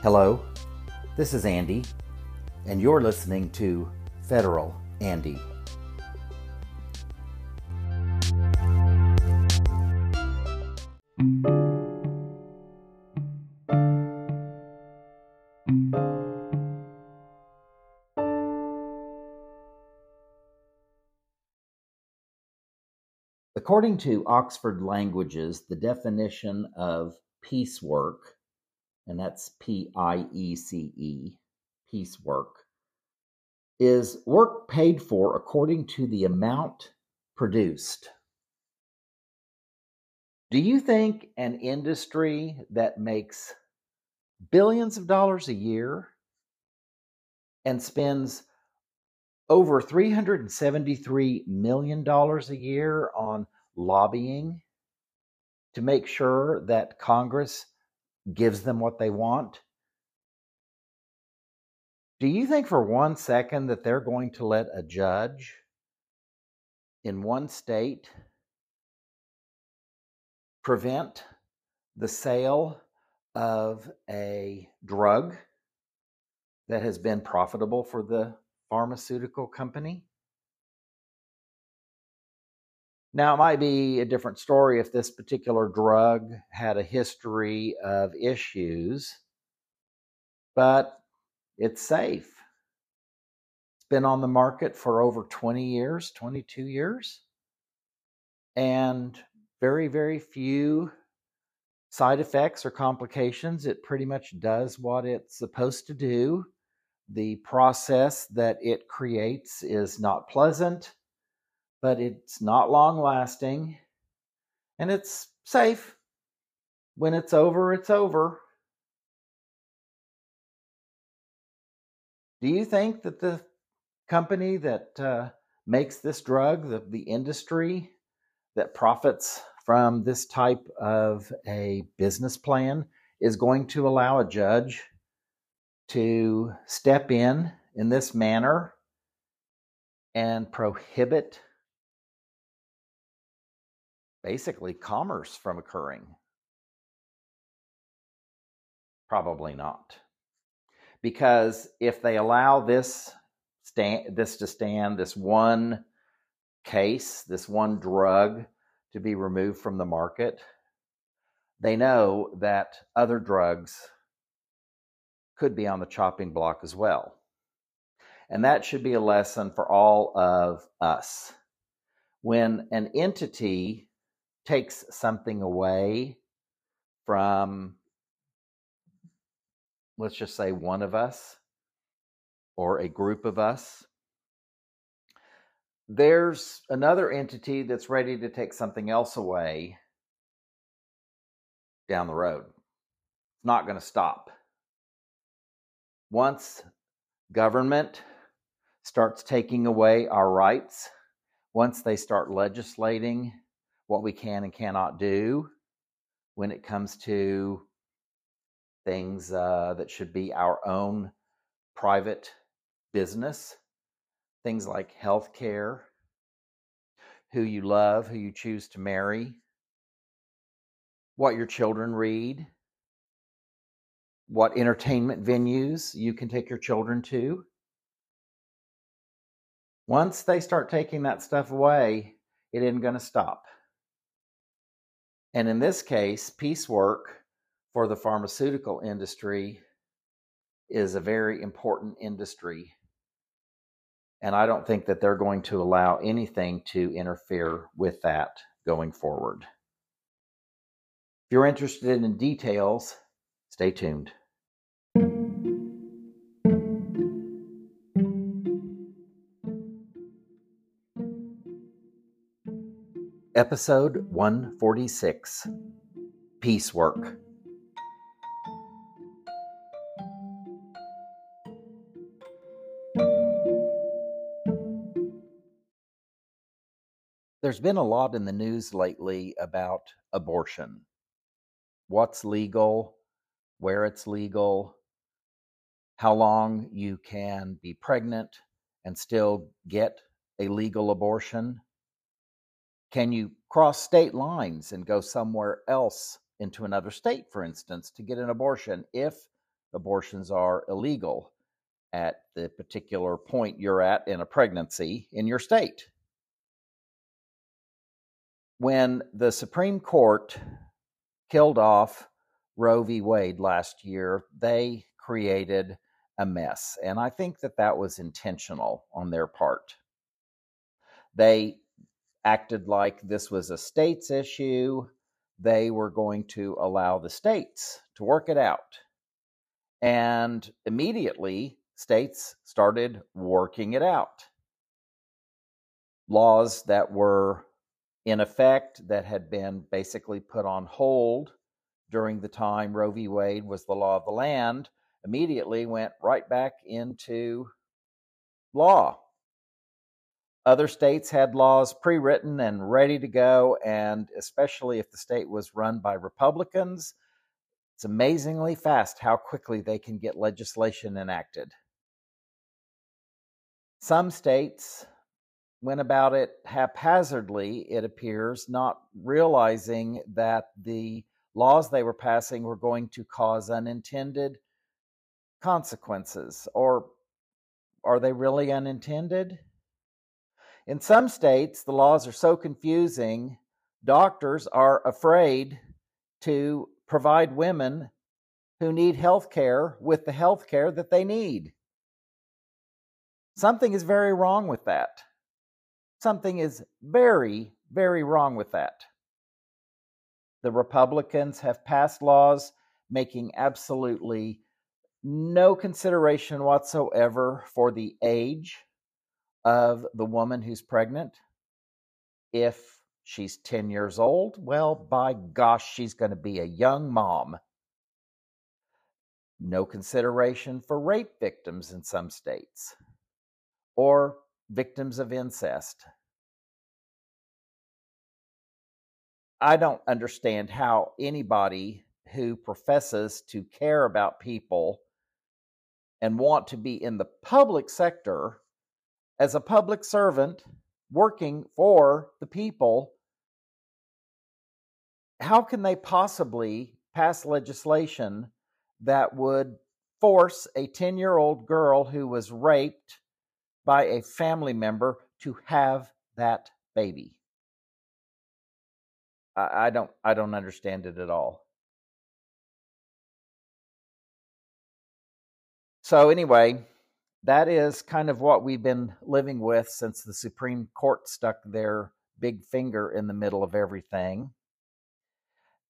[0.00, 0.40] Hello,
[1.16, 1.82] this is Andy,
[2.66, 3.90] and you're listening to
[4.22, 5.40] Federal Andy.
[23.56, 28.37] According to Oxford Languages, the definition of piecework,
[29.08, 31.32] and that's P I E C E,
[31.90, 32.64] piecework,
[33.80, 36.92] is work paid for according to the amount
[37.36, 38.10] produced.
[40.50, 43.54] Do you think an industry that makes
[44.50, 46.08] billions of dollars a year
[47.64, 48.44] and spends
[49.50, 54.60] over $373 million a year on lobbying
[55.74, 57.66] to make sure that Congress
[58.34, 59.60] gives them what they want?
[62.20, 65.54] Do you think for one second that they're going to let a judge
[67.04, 68.10] in one state
[70.64, 71.24] prevent
[71.96, 72.80] the sale
[73.34, 75.36] of a drug
[76.68, 78.34] that has been profitable for the
[78.68, 80.04] pharmaceutical company?
[83.18, 88.14] Now, it might be a different story if this particular drug had a history of
[88.14, 89.12] issues,
[90.54, 91.00] but
[91.56, 92.32] it's safe.
[93.76, 97.22] It's been on the market for over 20 years, 22 years,
[98.54, 99.18] and
[99.60, 100.92] very, very few
[101.90, 103.66] side effects or complications.
[103.66, 106.44] It pretty much does what it's supposed to do.
[107.08, 110.92] The process that it creates is not pleasant
[111.80, 113.78] but it's not long lasting
[114.78, 115.96] and it's safe.
[116.96, 118.40] When it's over, it's over.
[122.40, 123.40] Do you think that the
[124.08, 125.30] company that uh,
[125.66, 127.90] makes this drug, the, the industry
[128.56, 132.86] that profits from this type of a business plan,
[133.20, 134.82] is going to allow a judge
[135.88, 138.74] to step in in this manner
[140.14, 141.40] and prohibit
[144.22, 146.06] basically commerce from occurring?
[149.08, 149.96] Probably not.
[151.02, 153.10] Because if they allow this
[153.62, 155.84] stand, this to stand, this one
[156.64, 158.44] case, this one drug
[158.92, 160.40] to be removed from the market,
[161.60, 163.80] they know that other drugs
[165.36, 167.14] could be on the chopping block as well.
[168.30, 171.32] And that should be a lesson for all of us.
[172.20, 173.87] When an entity
[174.48, 176.16] takes something away
[177.04, 177.74] from,
[179.98, 181.36] let's just say, one of us
[182.56, 183.84] or a group of us,
[185.86, 189.76] there's another entity that's ready to take something else away
[191.86, 192.44] down the road.
[192.46, 194.30] It's not going to stop.
[196.10, 196.62] Once
[197.32, 198.02] government
[198.82, 200.88] starts taking away our rights,
[201.52, 203.34] once they start legislating
[203.88, 205.48] what we can and cannot do
[206.36, 207.62] when it comes to
[208.84, 211.10] things uh, that should be our own
[211.74, 212.30] private
[212.92, 213.56] business,
[214.44, 215.84] things like health care,
[217.32, 219.34] who you love, who you choose to marry,
[221.16, 222.46] what your children read,
[224.28, 227.44] what entertainment venues you can take your children to.
[229.86, 232.14] Once they start taking that stuff away,
[232.52, 233.44] it isn't going to stop.
[235.34, 237.18] And in this case, piecework
[237.72, 239.60] for the pharmaceutical industry
[240.70, 242.74] is a very important industry.
[244.20, 248.92] And I don't think that they're going to allow anything to interfere with that going
[248.92, 249.42] forward.
[249.42, 252.96] If you're interested in details,
[253.50, 254.10] stay tuned.
[263.38, 265.46] Episode 146
[266.40, 267.20] Piecework.
[277.40, 279.82] There's been a lot in the news lately about
[280.12, 280.80] abortion.
[281.86, 282.96] What's legal,
[283.60, 284.74] where it's legal,
[285.94, 288.36] how long you can be pregnant
[288.84, 290.00] and still get
[290.40, 291.60] a legal abortion
[292.90, 298.02] can you cross state lines and go somewhere else into another state, for instance, to
[298.02, 299.14] get an abortion if
[299.74, 301.32] abortions are illegal
[301.92, 305.88] at the particular point you're at in a pregnancy in your state.
[308.58, 310.36] When the Supreme Court
[311.30, 312.08] killed off
[312.56, 313.00] Roe v.
[313.00, 315.78] Wade last year, they created
[316.18, 316.76] a mess.
[316.82, 319.76] And I think that that was intentional on their part.
[321.14, 321.58] They
[322.28, 324.86] acted like this was a state's issue.
[325.38, 328.80] They were going to allow the states to work it out.
[329.80, 334.26] And immediately, states started working it out.
[336.06, 337.46] Laws that were
[338.04, 341.32] in effect that had been basically put on hold
[341.90, 343.08] during the time Roe v.
[343.08, 344.68] Wade was the law of the land
[345.02, 347.46] immediately went right back into
[348.52, 348.98] law.
[350.46, 355.28] Other states had laws pre written and ready to go, and especially if the state
[355.28, 356.94] was run by Republicans,
[357.76, 361.52] it's amazingly fast how quickly they can get legislation enacted.
[363.80, 364.86] Some states
[365.60, 371.04] went about it haphazardly, it appears, not realizing that the
[371.34, 374.38] laws they were passing were going to cause unintended
[375.40, 376.48] consequences.
[376.54, 376.86] Or
[377.84, 379.38] are they really unintended?
[380.68, 383.38] In some states, the laws are so confusing,
[383.86, 385.58] doctors are afraid
[386.20, 387.88] to provide women
[388.60, 391.54] who need health care with the health care that they need.
[393.34, 395.00] Something is very wrong with that.
[396.02, 398.84] Something is very, very wrong with that.
[400.42, 402.52] The Republicans have passed laws
[402.90, 404.42] making absolutely
[405.02, 408.58] no consideration whatsoever for the age
[409.48, 411.16] of the woman who's pregnant.
[412.34, 412.60] If
[413.02, 417.38] she's 10 years old, well, by gosh, she's going to be a young mom.
[419.40, 422.74] No consideration for rape victims in some states
[423.74, 424.16] or
[424.50, 425.82] victims of incest.
[429.40, 434.82] I don't understand how anybody who professes to care about people
[436.02, 438.42] and want to be in the public sector
[439.18, 440.42] as a public servant
[440.90, 442.92] working for the people,
[445.20, 448.28] how can they possibly pass legislation
[448.80, 449.56] that would
[450.00, 452.98] force a 10 year old girl who was raped
[453.64, 457.12] by a family member to have that baby.
[459.36, 461.46] I, don't I don't understand it at all.
[465.82, 466.64] So anyway,
[467.24, 471.92] that is kind of what we've been living with since the Supreme Court stuck their
[472.20, 474.30] big finger in the middle of everything.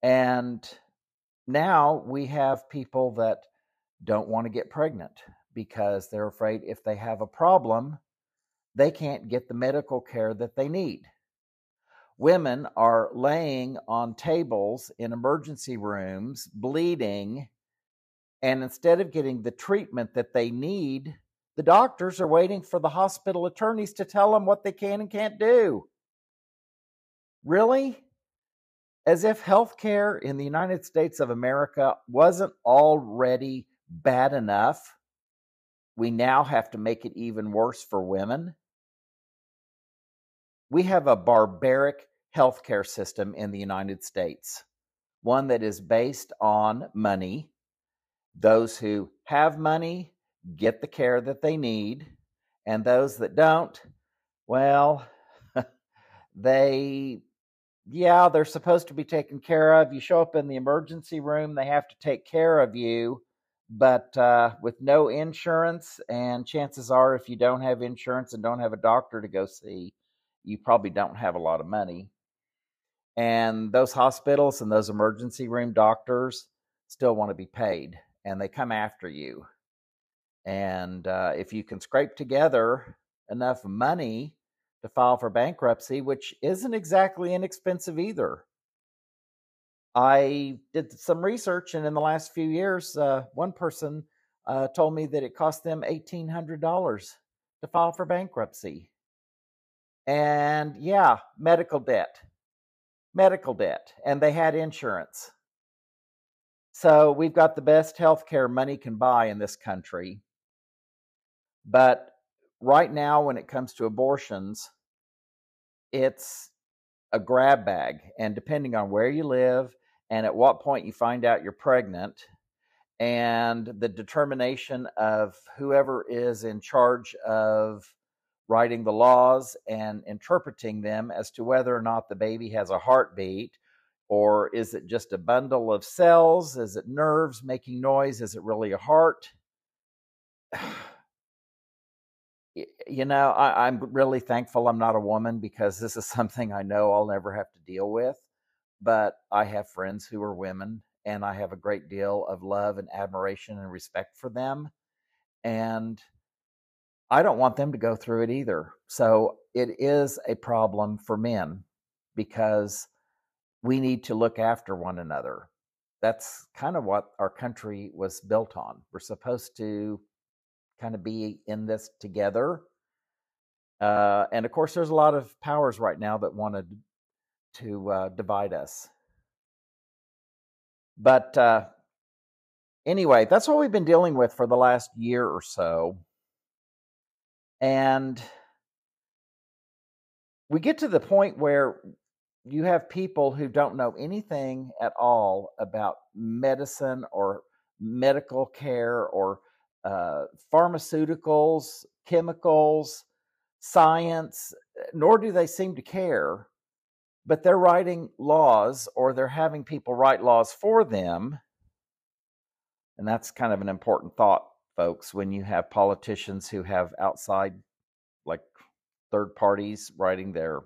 [0.03, 0.69] And
[1.47, 3.39] now we have people that
[4.05, 5.13] don't want to get pregnant
[5.55, 7.99] because they're afraid if they have a problem,
[8.75, 11.03] they can't get the medical care that they need.
[12.19, 17.49] Women are laying on tables in emergency rooms, bleeding,
[18.43, 21.17] and instead of getting the treatment that they need,
[21.59, 25.11] the doctors are waiting for the hospital attorneys to tell them what they can and
[25.11, 25.87] can't do.
[27.45, 28.03] Really?
[29.05, 34.95] As if healthcare in the United States of America wasn't already bad enough
[35.99, 38.55] we now have to make it even worse for women.
[40.71, 44.63] We have a barbaric healthcare system in the United States,
[45.23, 47.51] one that is based on money.
[48.39, 50.13] Those who have money
[50.57, 52.07] get the care that they need,
[52.67, 53.81] and those that don't,
[54.47, 55.07] well,
[56.37, 57.21] they,
[57.91, 59.93] yeah, they're supposed to be taken care of.
[59.93, 63.23] You show up in the emergency room, they have to take care of you
[63.71, 68.61] but uh, with no insurance, and chances are, if you don't have insurance and don't
[68.61, 69.93] have a doctor to go see,
[70.45, 72.09] you probably don't have a lot of money.
[73.17, 76.47] And those hospitals and those emergency room doctors
[76.87, 79.45] still want to be paid, and they come after you.
[80.45, 82.97] And uh, if you can scrape together
[83.31, 84.35] enough money
[84.83, 88.45] to file for bankruptcy, which isn't exactly inexpensive either,
[89.95, 94.05] I did some research, and in the last few years, uh, one person
[94.47, 97.13] uh, told me that it cost them $1,800
[97.63, 98.91] to file for bankruptcy.
[100.07, 102.21] And yeah, medical debt,
[103.15, 105.31] medical debt, and they had insurance.
[106.73, 110.21] So we've got the best health care money can buy in this country.
[111.67, 112.13] But
[112.61, 114.71] right now, when it comes to abortions,
[115.93, 116.51] it's
[117.13, 118.01] a grab bag.
[118.19, 119.75] And depending on where you live
[120.11, 122.27] and at what point you find out you're pregnant
[123.01, 127.85] and the determination of whoever is in charge of
[128.49, 132.79] writing the laws and interpreting them as to whether or not the baby has a
[132.79, 133.57] heartbeat
[134.09, 138.43] or is it just a bundle of cells is it nerves making noise is it
[138.43, 139.29] really a heart
[142.87, 146.63] you know I, am really thankful i'm not a woman because this is something i
[146.63, 148.17] know i'll never have to deal with
[148.81, 152.77] but i have friends who are women and I have a great deal of love
[152.77, 154.69] and admiration and respect for them.
[155.43, 155.99] And
[157.11, 158.73] I don't want them to go through it either.
[158.89, 161.65] So it is a problem for men
[162.15, 162.87] because
[163.63, 165.49] we need to look after one another.
[166.03, 168.83] That's kind of what our country was built on.
[168.93, 169.99] We're supposed to
[170.81, 172.61] kind of be in this together.
[173.81, 176.67] Uh, and of course, there's a lot of powers right now that wanted
[177.55, 178.89] to uh, divide us.
[180.97, 181.67] But uh,
[182.87, 185.99] anyway, that's what we've been dealing with for the last year or so.
[187.61, 188.21] And
[190.49, 191.77] we get to the point where
[192.45, 197.43] you have people who don't know anything at all about medicine or
[197.81, 199.41] medical care or
[199.85, 203.05] uh, pharmaceuticals, chemicals,
[203.61, 204.55] science,
[204.93, 206.49] nor do they seem to care
[207.29, 211.39] but they're writing laws or they're having people write laws for them.
[212.97, 217.53] And that's kind of an important thought, folks, when you have politicians who have outside,
[218.25, 218.41] like
[219.13, 220.63] third parties writing their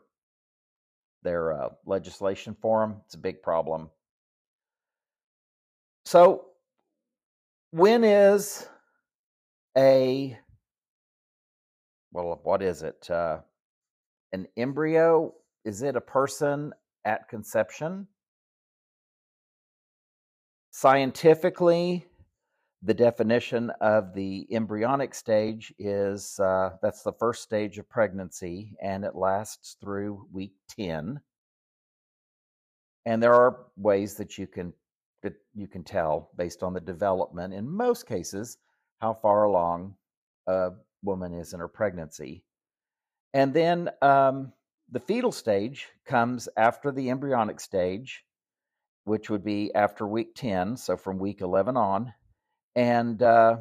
[1.25, 2.97] their uh, legislation for them.
[3.07, 3.91] It's a big problem.
[6.05, 6.47] So,
[7.71, 8.69] when is
[9.77, 10.39] a
[12.13, 13.09] well, what is it?
[13.11, 13.39] Uh,
[14.33, 16.73] an embryo is it a person
[17.05, 18.07] at conception?
[20.71, 22.07] Scientifically,
[22.83, 29.05] the definition of the embryonic stage is uh, that's the first stage of pregnancy and
[29.05, 31.21] it lasts through week 10
[33.07, 34.73] and there are ways that you can
[35.23, 38.59] that you can tell based on the development in most cases
[39.03, 39.95] how far along
[40.47, 40.71] a
[41.03, 42.43] woman is in her pregnancy
[43.35, 44.53] and then um,
[44.91, 48.25] the fetal stage comes after the embryonic stage,
[49.05, 52.13] which would be after week 10, so from week 11 on.
[52.77, 53.57] And uh,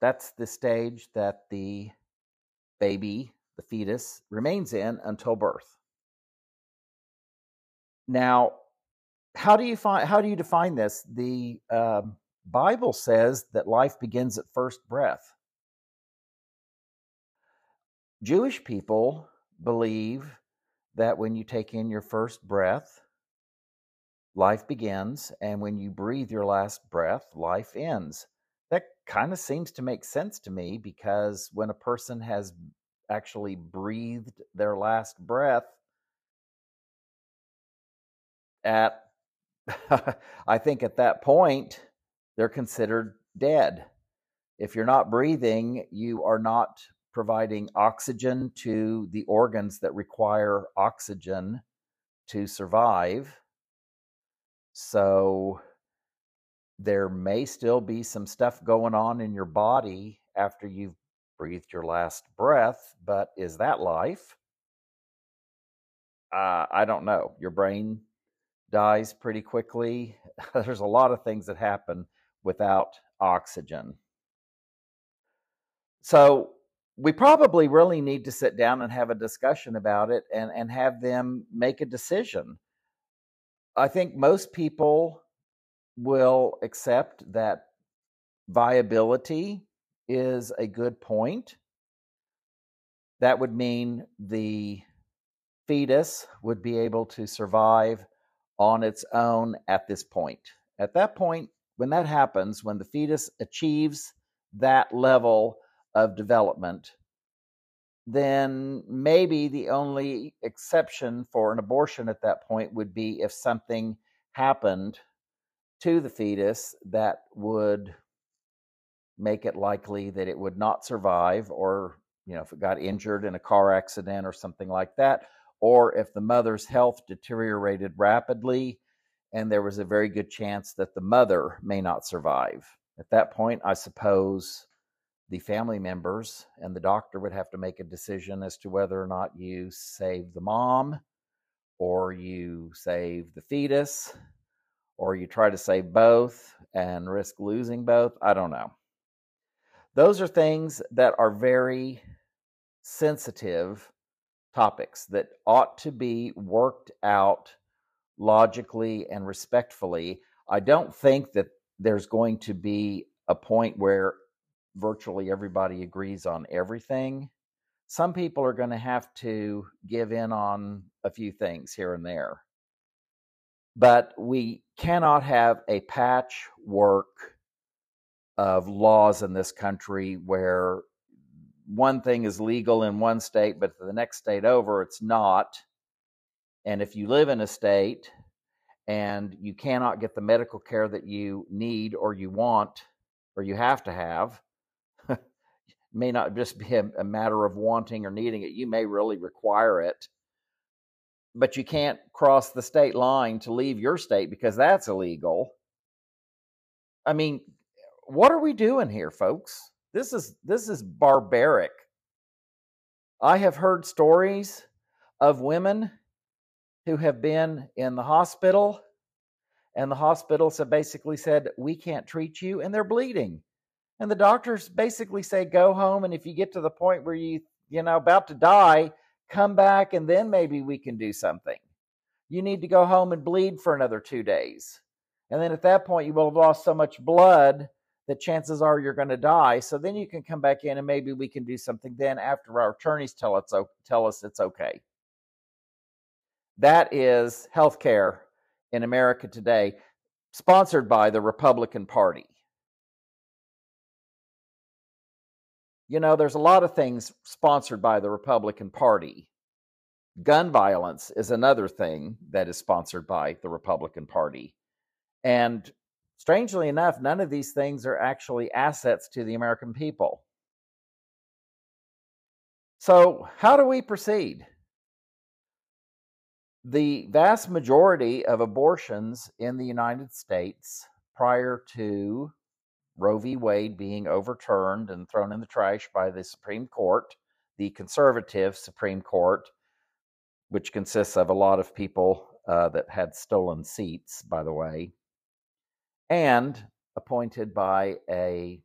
[0.00, 1.90] that's the stage that the
[2.80, 5.76] baby, the fetus, remains in until birth.
[8.06, 8.52] Now,
[9.34, 11.04] how do you find how do you define this?
[11.12, 12.16] The um,
[12.50, 15.34] Bible says that life begins at first breath.
[18.22, 19.28] Jewish people
[19.62, 20.24] believe
[20.94, 23.00] that when you take in your first breath,
[24.34, 28.26] life begins, and when you breathe your last breath, life ends.
[28.70, 32.52] That kind of seems to make sense to me because when a person has
[33.10, 35.64] actually breathed their last breath
[38.64, 39.04] at
[40.48, 41.80] I think at that point
[42.38, 43.84] they're considered dead.
[44.60, 46.80] If you're not breathing, you are not
[47.12, 51.60] providing oxygen to the organs that require oxygen
[52.28, 53.34] to survive.
[54.72, 55.60] So
[56.78, 60.94] there may still be some stuff going on in your body after you've
[61.40, 64.36] breathed your last breath, but is that life?
[66.32, 67.32] Uh, I don't know.
[67.40, 68.00] Your brain
[68.70, 70.14] dies pretty quickly.
[70.54, 72.06] There's a lot of things that happen
[72.48, 73.92] without oxygen.
[76.00, 76.52] So
[76.96, 80.70] we probably really need to sit down and have a discussion about it and, and
[80.70, 82.58] have them make a decision.
[83.76, 85.20] I think most people
[85.98, 87.66] will accept that
[88.48, 89.66] viability
[90.08, 91.56] is a good point.
[93.20, 94.80] That would mean the
[95.66, 98.06] fetus would be able to survive
[98.58, 100.40] on its own at this point.
[100.78, 104.12] At that point, when that happens, when the fetus achieves
[104.52, 105.58] that level
[105.94, 106.92] of development,
[108.06, 113.96] then maybe the only exception for an abortion at that point would be if something
[114.32, 114.98] happened
[115.80, 117.94] to the fetus that would
[119.16, 123.24] make it likely that it would not survive or you know if it got injured
[123.24, 125.22] in a car accident or something like that
[125.60, 128.78] or if the mother's health deteriorated rapidly
[129.32, 132.66] and there was a very good chance that the mother may not survive
[132.98, 134.66] at that point i suppose
[135.30, 139.00] the family members and the doctor would have to make a decision as to whether
[139.00, 140.98] or not you save the mom
[141.78, 144.14] or you save the fetus
[144.96, 148.12] or you try to save both and risk losing both.
[148.20, 148.72] I don't know.
[149.94, 152.02] Those are things that are very
[152.82, 153.90] sensitive
[154.54, 157.52] topics that ought to be worked out
[158.18, 160.20] logically and respectfully.
[160.48, 161.48] I don't think that
[161.78, 164.14] there's going to be a point where
[164.76, 167.30] virtually everybody agrees on everything.
[167.86, 172.04] Some people are going to have to give in on a few things here and
[172.04, 172.42] there.
[173.76, 177.06] But we cannot have a patchwork
[178.36, 180.82] of laws in this country where
[181.66, 185.56] one thing is legal in one state, but the next state over, it's not.
[186.68, 188.10] And if you live in a state
[188.88, 192.82] and you cannot get the medical care that you need or you want
[193.36, 194.38] or you have to have,
[195.08, 195.18] it
[195.94, 198.50] may not just be a, a matter of wanting or needing it.
[198.50, 200.08] You may really require it,
[201.34, 205.48] but you can't cross the state line to leave your state because that's illegal.
[207.06, 207.40] I mean,
[208.08, 209.58] what are we doing here, folks?
[209.94, 211.72] This is this is barbaric.
[213.22, 214.66] I have heard stories
[215.18, 215.92] of women
[216.88, 218.80] who have been in the hospital,
[219.74, 223.42] and the hospitals have basically said, We can't treat you, and they're bleeding.
[224.00, 227.14] And the doctors basically say, Go home, and if you get to the point where
[227.14, 228.90] you, you know, about to die,
[229.28, 231.58] come back, and then maybe we can do something.
[232.30, 234.80] You need to go home and bleed for another two days.
[235.30, 237.68] And then at that point, you will have lost so much blood
[238.06, 239.60] that chances are you're going to die.
[239.60, 242.58] So then you can come back in and maybe we can do something then after
[242.62, 243.52] our attorneys tell us,
[243.86, 244.80] tell us it's okay.
[246.58, 248.18] That is healthcare
[248.72, 249.74] in America today,
[250.32, 252.26] sponsored by the Republican Party.
[255.88, 259.28] You know, there's a lot of things sponsored by the Republican Party.
[260.22, 264.54] Gun violence is another thing that is sponsored by the Republican Party.
[265.22, 265.70] And
[266.18, 270.24] strangely enough, none of these things are actually assets to the American people.
[272.80, 274.44] So, how do we proceed?
[276.70, 282.30] The vast majority of abortions in the United States prior to
[282.98, 283.36] Roe v.
[283.36, 287.14] Wade being overturned and thrown in the trash by the Supreme Court,
[287.56, 289.48] the conservative Supreme Court,
[290.50, 294.92] which consists of a lot of people uh, that had stolen seats, by the way,
[296.10, 296.62] and
[296.96, 298.60] appointed by a,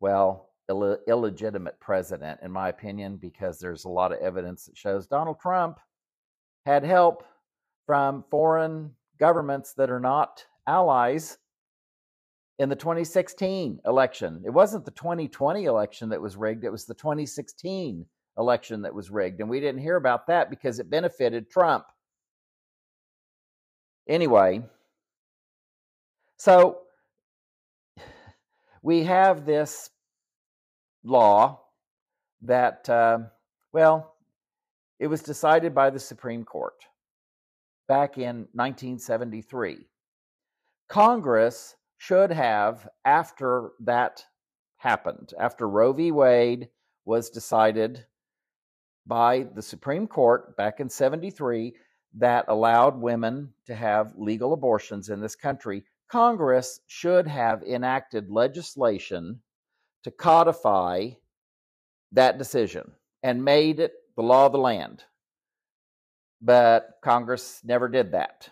[0.00, 5.06] well, Ill- illegitimate president, in my opinion, because there's a lot of evidence that shows
[5.06, 5.80] Donald Trump
[6.68, 7.24] had help
[7.86, 11.38] from foreign governments that are not allies
[12.58, 14.42] in the 2016 election.
[14.44, 18.04] It wasn't the 2020 election that was rigged, it was the 2016
[18.36, 19.40] election that was rigged.
[19.40, 21.86] And we didn't hear about that because it benefited Trump.
[24.06, 24.62] Anyway,
[26.36, 26.80] so
[28.82, 29.88] we have this
[31.02, 31.62] law
[32.42, 33.20] that, uh,
[33.72, 34.17] well,
[34.98, 36.84] it was decided by the Supreme Court
[37.86, 39.86] back in 1973.
[40.88, 44.24] Congress should have, after that
[44.78, 46.12] happened, after Roe v.
[46.12, 46.68] Wade
[47.04, 48.04] was decided
[49.06, 51.74] by the Supreme Court back in 73
[52.14, 59.40] that allowed women to have legal abortions in this country, Congress should have enacted legislation
[60.04, 61.08] to codify
[62.12, 65.04] that decision and made it the law of the land.
[66.42, 68.50] But Congress never did that.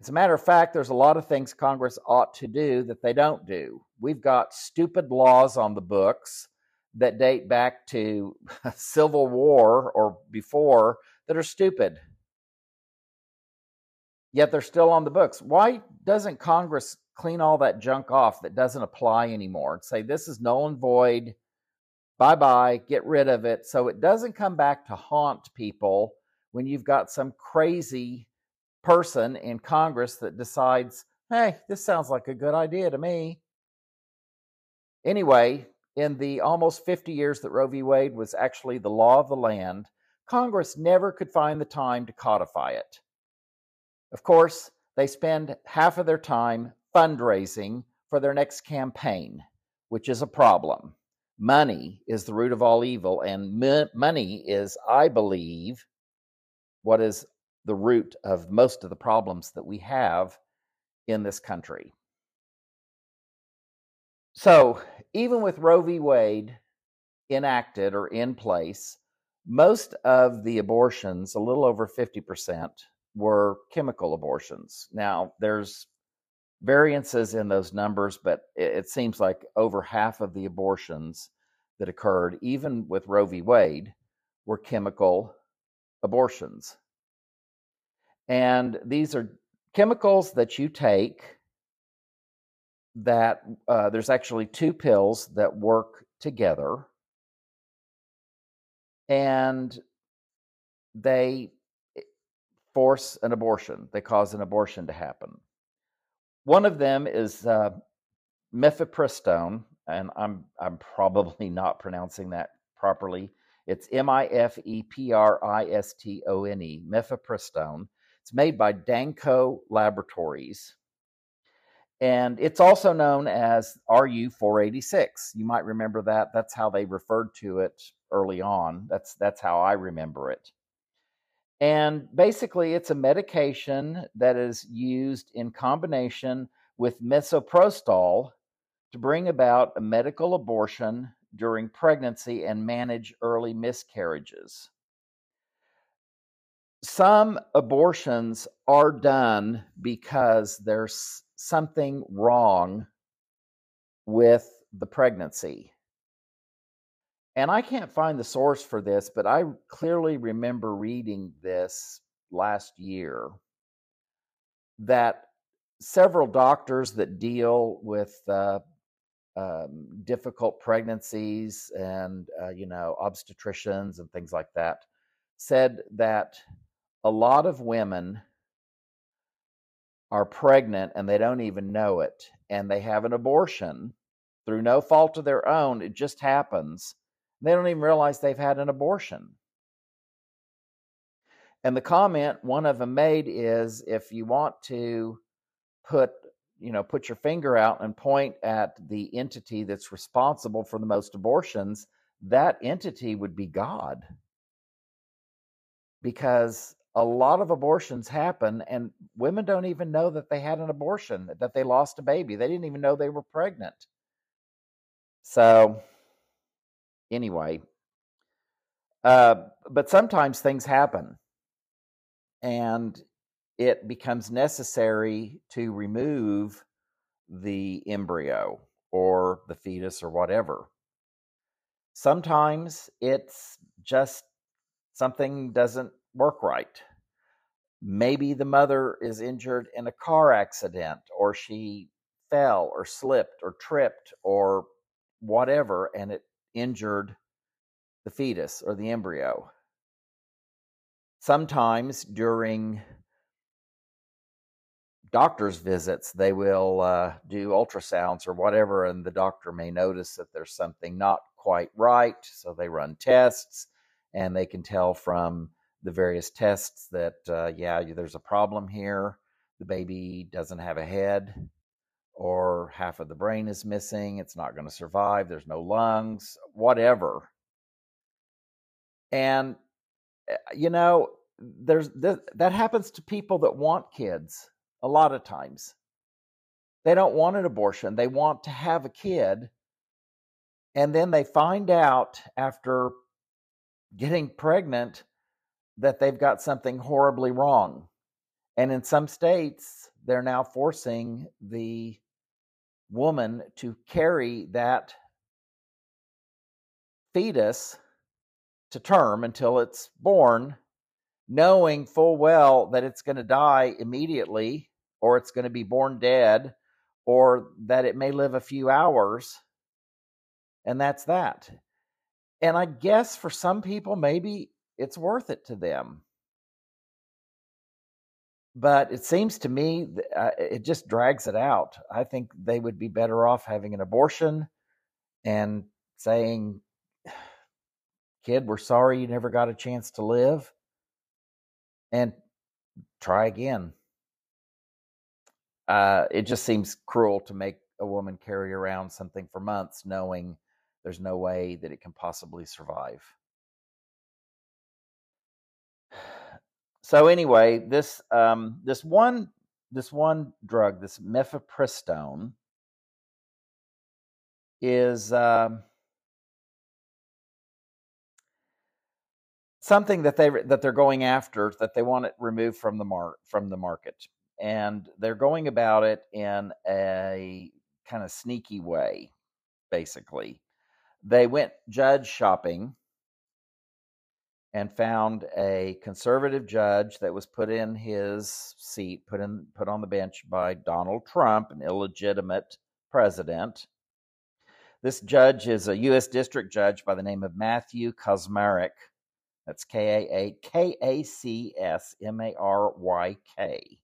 [0.00, 3.02] As a matter of fact, there's a lot of things Congress ought to do that
[3.02, 3.82] they don't do.
[4.00, 6.48] We've got stupid laws on the books
[6.94, 8.34] that date back to
[8.74, 11.98] Civil War or before that are stupid.
[14.32, 15.42] Yet they're still on the books.
[15.42, 20.28] Why doesn't Congress clean all that junk off that doesn't apply anymore and say this
[20.28, 21.34] is null and void?
[22.18, 23.64] Bye bye, get rid of it.
[23.64, 26.12] So it doesn't come back to haunt people
[26.52, 28.26] when you've got some crazy
[28.82, 33.40] person in Congress that decides, hey, this sounds like a good idea to me.
[35.04, 37.82] Anyway, in the almost 50 years that Roe v.
[37.82, 39.86] Wade was actually the law of the land,
[40.26, 43.00] Congress never could find the time to codify it.
[44.12, 49.42] Of course, they spend half of their time fundraising for their next campaign,
[49.88, 50.94] which is a problem
[51.38, 53.58] money is the root of all evil, and
[53.94, 55.84] money is, I believe,
[56.82, 57.24] what is
[57.64, 60.38] the root of most of the problems that we have
[61.06, 61.92] in this country.
[64.32, 64.80] So,
[65.14, 66.00] even with Roe v.
[66.00, 66.56] Wade
[67.30, 68.98] enacted or in place,
[69.46, 72.68] most of the abortions, a little over 50%,
[73.16, 74.88] were chemical abortions.
[74.92, 75.88] Now, there's
[76.62, 81.30] variances in those numbers, but it, it seems like over half of the abortions
[81.78, 83.42] that occurred, even with Roe v.
[83.42, 83.92] Wade,
[84.46, 85.34] were chemical
[86.02, 86.76] abortions.
[88.28, 89.38] And these are
[89.74, 91.38] chemicals that you take
[92.96, 96.86] that uh, there's actually two pills that work together
[99.08, 99.78] and
[100.94, 101.50] they
[101.96, 102.00] eh,
[102.74, 105.30] force an abortion they cause an abortion to happen
[106.48, 107.70] one of them is uh,
[108.54, 113.30] mifepristone and i'm i'm probably not pronouncing that properly
[113.66, 117.86] it's m-i-f-e-p-r-i-s-t-o-n-e mifepristone
[118.22, 120.74] it's made by danco laboratories
[122.00, 125.08] and it's also known as RU486.
[125.34, 126.28] You might remember that.
[126.32, 127.82] That's how they referred to it
[128.12, 128.86] early on.
[128.88, 130.48] That's that's how I remember it.
[131.60, 138.30] And basically, it's a medication that is used in combination with misoprostol
[138.92, 144.70] to bring about a medical abortion during pregnancy and manage early miscarriages.
[146.84, 152.86] Some abortions are done because there's something wrong
[154.06, 155.72] with the pregnancy.
[157.38, 162.00] And I can't find the source for this, but I clearly remember reading this
[162.32, 163.28] last year
[164.80, 165.26] that
[165.80, 168.58] several doctors that deal with uh,
[169.36, 174.78] um, difficult pregnancies and, uh, you know, obstetricians and things like that
[175.36, 176.34] said that
[177.04, 178.20] a lot of women
[180.10, 182.20] are pregnant and they don't even know it
[182.50, 183.92] and they have an abortion
[184.44, 186.96] through no fault of their own it just happens
[187.42, 189.28] they don't even realize they've had an abortion.
[191.64, 195.18] And the comment one of them made is if you want to
[195.88, 196.10] put
[196.60, 200.86] you know put your finger out and point at the entity that's responsible for the
[200.86, 201.86] most abortions
[202.22, 204.02] that entity would be god.
[206.02, 210.70] Because a lot of abortions happen and women don't even know that they had an
[210.70, 212.34] abortion that they lost a baby.
[212.34, 213.86] They didn't even know they were pregnant.
[215.22, 215.80] So
[217.10, 217.60] anyway
[219.04, 219.36] uh,
[219.70, 221.16] but sometimes things happen
[222.42, 223.00] and
[223.58, 226.64] it becomes necessary to remove
[227.28, 228.60] the embryo
[228.92, 230.68] or the fetus or whatever.
[231.92, 234.24] Sometimes it's just
[234.94, 236.82] something doesn't work right.
[237.82, 241.88] Maybe the mother is injured in a car accident or she
[242.30, 244.66] fell or slipped or tripped or
[245.20, 246.22] whatever and it
[246.60, 247.16] injured
[248.04, 249.50] the fetus or the embryo.
[251.20, 252.80] Sometimes during
[255.10, 260.32] doctor's visits, they will uh, do ultrasounds or whatever, and the doctor may notice that
[260.32, 262.16] there's something not quite right.
[262.22, 263.68] So they run tests
[264.14, 265.50] and they can tell from
[265.82, 269.18] the various tests that uh, yeah there's a problem here
[269.58, 271.48] the baby doesn't have a head
[272.18, 276.36] or half of the brain is missing it's not going to survive there's no lungs
[276.52, 277.30] whatever
[279.12, 279.56] and
[280.28, 284.50] eh, you know there's th- that happens to people that want kids
[284.82, 285.74] a lot of times
[286.84, 289.48] they don't want an abortion they want to have a kid
[290.74, 292.90] and then they find out after
[293.96, 295.04] getting pregnant
[295.78, 297.88] that they've got something horribly wrong.
[298.56, 301.96] And in some states, they're now forcing the
[302.90, 304.94] woman to carry that
[307.14, 307.78] fetus
[308.70, 310.56] to term until it's born,
[311.28, 314.70] knowing full well that it's going to die immediately,
[315.00, 316.54] or it's going to be born dead,
[317.06, 319.36] or that it may live a few hours.
[320.64, 321.50] And that's that.
[322.42, 326.02] And I guess for some people, maybe it's worth it to them.
[328.58, 331.78] But it seems to me uh, it just drags it out.
[331.92, 334.48] I think they would be better off having an abortion
[335.24, 335.62] and
[335.96, 336.60] saying,
[338.24, 340.52] kid, we're sorry you never got a chance to live
[341.92, 342.12] and
[343.00, 343.74] try again.
[345.68, 350.36] Uh, it just seems cruel to make a woman carry around something for months knowing
[350.82, 353.02] there's no way that it can possibly survive.
[356.88, 359.28] So anyway, this um, this one
[359.70, 362.32] this one drug, this mifepristone,
[364.62, 365.64] is um,
[369.60, 373.16] something that they that they're going after that they want it removed from the mar-
[373.26, 374.06] from the market.
[374.40, 377.52] and they're going about it in a
[377.86, 379.12] kind of sneaky way,
[379.70, 380.40] basically.
[381.02, 382.76] They went judge shopping
[384.54, 389.80] and found a conservative judge that was put in his seat, put in put on
[389.80, 392.56] the bench by Donald Trump, an illegitimate
[392.90, 393.66] president.
[394.82, 396.06] This judge is a U.S.
[396.06, 398.70] district judge by the name of Matthew Kacsmaryk.
[399.46, 403.78] That's K A A K A C S M A R Y K.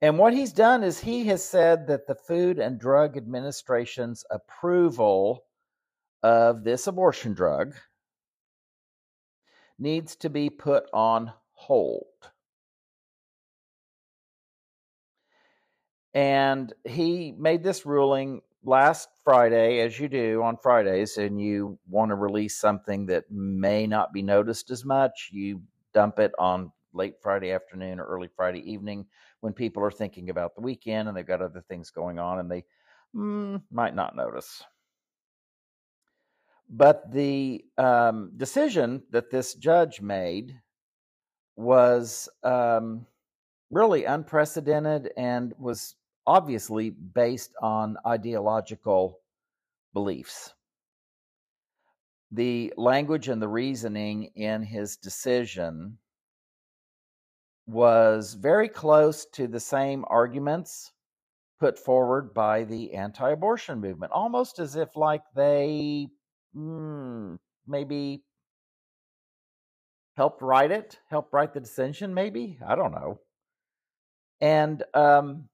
[0.00, 5.44] And what he's done is he has said that the Food and Drug Administration's approval
[6.22, 7.74] of this abortion drug
[9.78, 12.04] needs to be put on hold.
[16.14, 22.10] And he made this ruling last Friday, as you do on Fridays, and you want
[22.10, 27.14] to release something that may not be noticed as much, you dump it on late
[27.20, 29.06] Friday afternoon or early Friday evening
[29.40, 32.50] when people are thinking about the weekend and they've got other things going on and
[32.50, 32.64] they
[33.14, 34.62] mm, might not notice.
[36.76, 40.60] But the um, decision that this judge made
[41.54, 43.06] was um,
[43.70, 45.94] really unprecedented and was
[46.26, 49.20] obviously based on ideological
[49.92, 50.52] beliefs.
[52.32, 55.98] The language and the reasoning in his decision
[57.68, 60.90] was very close to the same arguments
[61.60, 66.08] put forward by the anti abortion movement, almost as if like they
[66.56, 68.22] mm, maybe
[70.16, 72.58] helped write it, helped write the decision, maybe.
[72.66, 73.20] I don't know.
[74.40, 75.48] And um,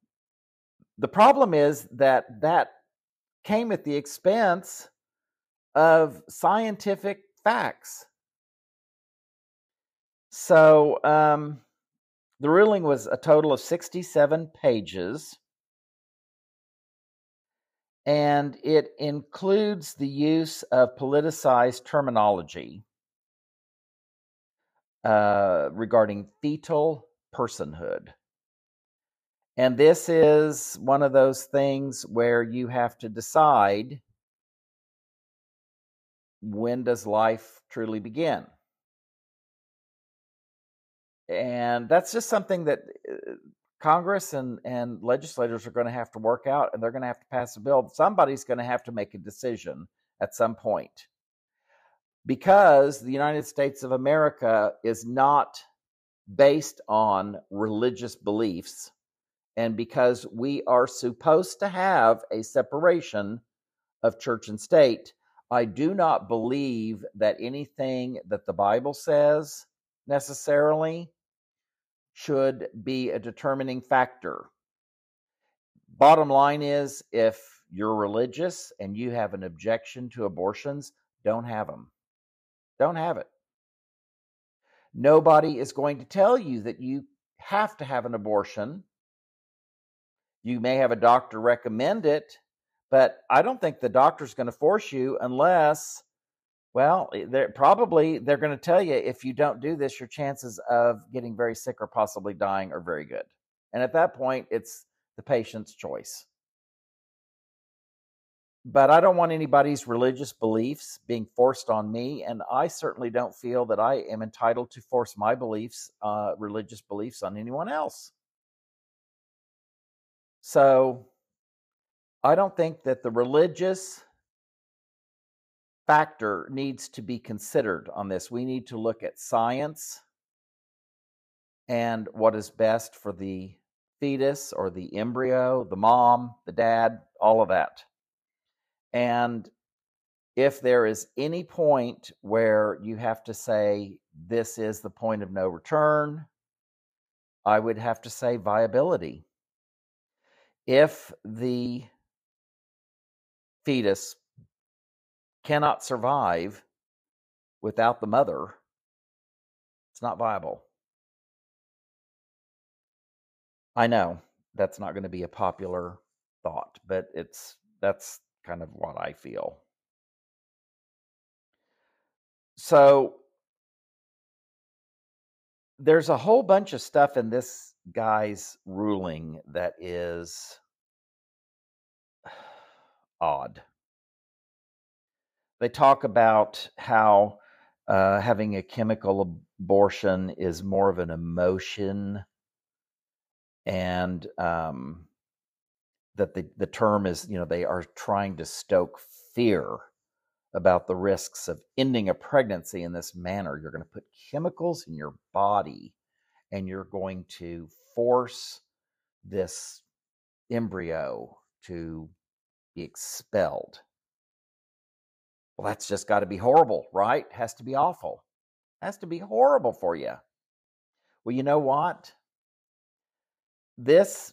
[0.98, 2.72] the problem is that that
[3.44, 4.88] came at the expense
[5.74, 8.04] of scientific facts.
[10.30, 11.60] So um,
[12.40, 15.36] the ruling was a total of 67 pages,
[18.06, 22.84] and it includes the use of politicized terminology
[25.04, 28.08] uh, regarding fetal personhood.
[29.56, 34.00] And this is one of those things where you have to decide
[36.42, 38.46] when does life truly begin?
[41.28, 43.34] And that's just something that uh,
[43.80, 47.08] Congress and, and legislators are going to have to work out, and they're going to
[47.08, 47.90] have to pass a bill.
[47.92, 49.88] Somebody's going to have to make a decision
[50.20, 51.08] at some point
[52.26, 55.58] because the United States of America is not
[56.34, 58.90] based on religious beliefs
[59.56, 63.40] and because we are supposed to have a separation
[64.02, 65.12] of church and state,
[65.50, 69.66] I do not believe that anything that the Bible says
[70.06, 71.10] necessarily
[72.22, 74.46] should be a determining factor.
[75.98, 77.38] Bottom line is if
[77.70, 80.92] you're religious and you have an objection to abortions,
[81.24, 81.90] don't have them.
[82.78, 83.28] Don't have it.
[84.94, 87.04] Nobody is going to tell you that you
[87.38, 88.82] have to have an abortion
[90.42, 92.38] you may have a doctor recommend it,
[92.90, 96.02] but I don't think the doctor's going to force you unless,
[96.74, 100.06] well, eh, they're probably they're going to tell you if you don't do this, your
[100.06, 103.24] chances of getting very sick or possibly dying are very good.
[103.72, 106.26] And at that point, it's the patient's choice.
[108.64, 113.34] But I don't want anybody's religious beliefs being forced on me, and I certainly don't
[113.34, 118.12] feel that I am entitled to force my beliefs, uh, religious beliefs, on anyone else.
[120.42, 121.06] So
[122.22, 124.02] I don't think that the religious
[125.90, 128.30] factor needs to be considered on this.
[128.30, 130.00] We need to look at science
[131.66, 133.50] and what is best for the
[133.98, 137.82] fetus or the embryo, the mom, the dad, all of that.
[138.92, 139.50] And
[140.36, 143.98] if there is any point where you have to say,
[144.28, 146.24] this is the point of no return,
[147.44, 149.24] I would have to say viability
[150.68, 151.82] if the
[153.64, 154.14] fetus
[155.44, 156.62] cannot survive
[157.62, 158.54] without the mother,
[159.92, 160.62] it's not viable.
[163.76, 164.20] I know
[164.54, 165.98] that's not going to be a popular
[166.42, 169.58] thought, but it's that's kind of what I feel.
[172.56, 173.14] So
[175.78, 180.58] there's a whole bunch of stuff in this guy's ruling that is
[183.20, 183.62] odd.
[185.60, 187.38] They talk about how
[187.86, 192.24] uh, having a chemical abortion is more of an emotion
[193.66, 195.04] and um,
[196.16, 199.00] that the, the term is, you know, they are trying to stoke
[199.34, 199.78] fear
[200.54, 203.58] about the risks of ending a pregnancy in this manner.
[203.60, 205.92] You're going to put chemicals in your body
[206.52, 208.60] and you're going to force
[209.24, 209.82] this
[210.50, 212.08] embryo to
[212.74, 213.80] be expelled.
[215.60, 217.26] Well, that's just got to be horrible, right?
[217.32, 218.24] Has to be awful.
[218.80, 220.14] Has to be horrible for you.
[221.22, 222.14] Well, you know what?
[223.76, 224.32] This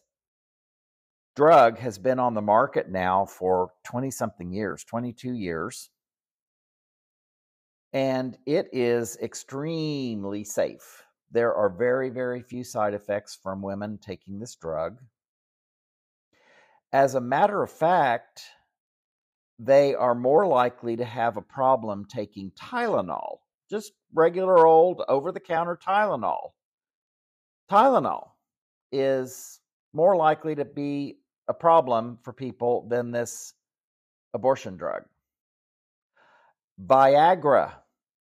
[1.35, 5.89] drug has been on the market now for 20 something years, 22 years.
[7.91, 11.03] And it is extremely safe.
[11.29, 14.99] There are very, very few side effects from women taking this drug.
[16.93, 18.43] As a matter of fact,
[19.59, 23.37] they are more likely to have a problem taking Tylenol,
[23.69, 26.51] just regular old over the counter Tylenol.
[27.69, 28.29] Tylenol
[28.91, 29.59] is
[29.93, 31.17] more likely to be
[31.47, 33.53] a problem for people than this
[34.33, 35.03] abortion drug.
[36.85, 37.73] Viagra,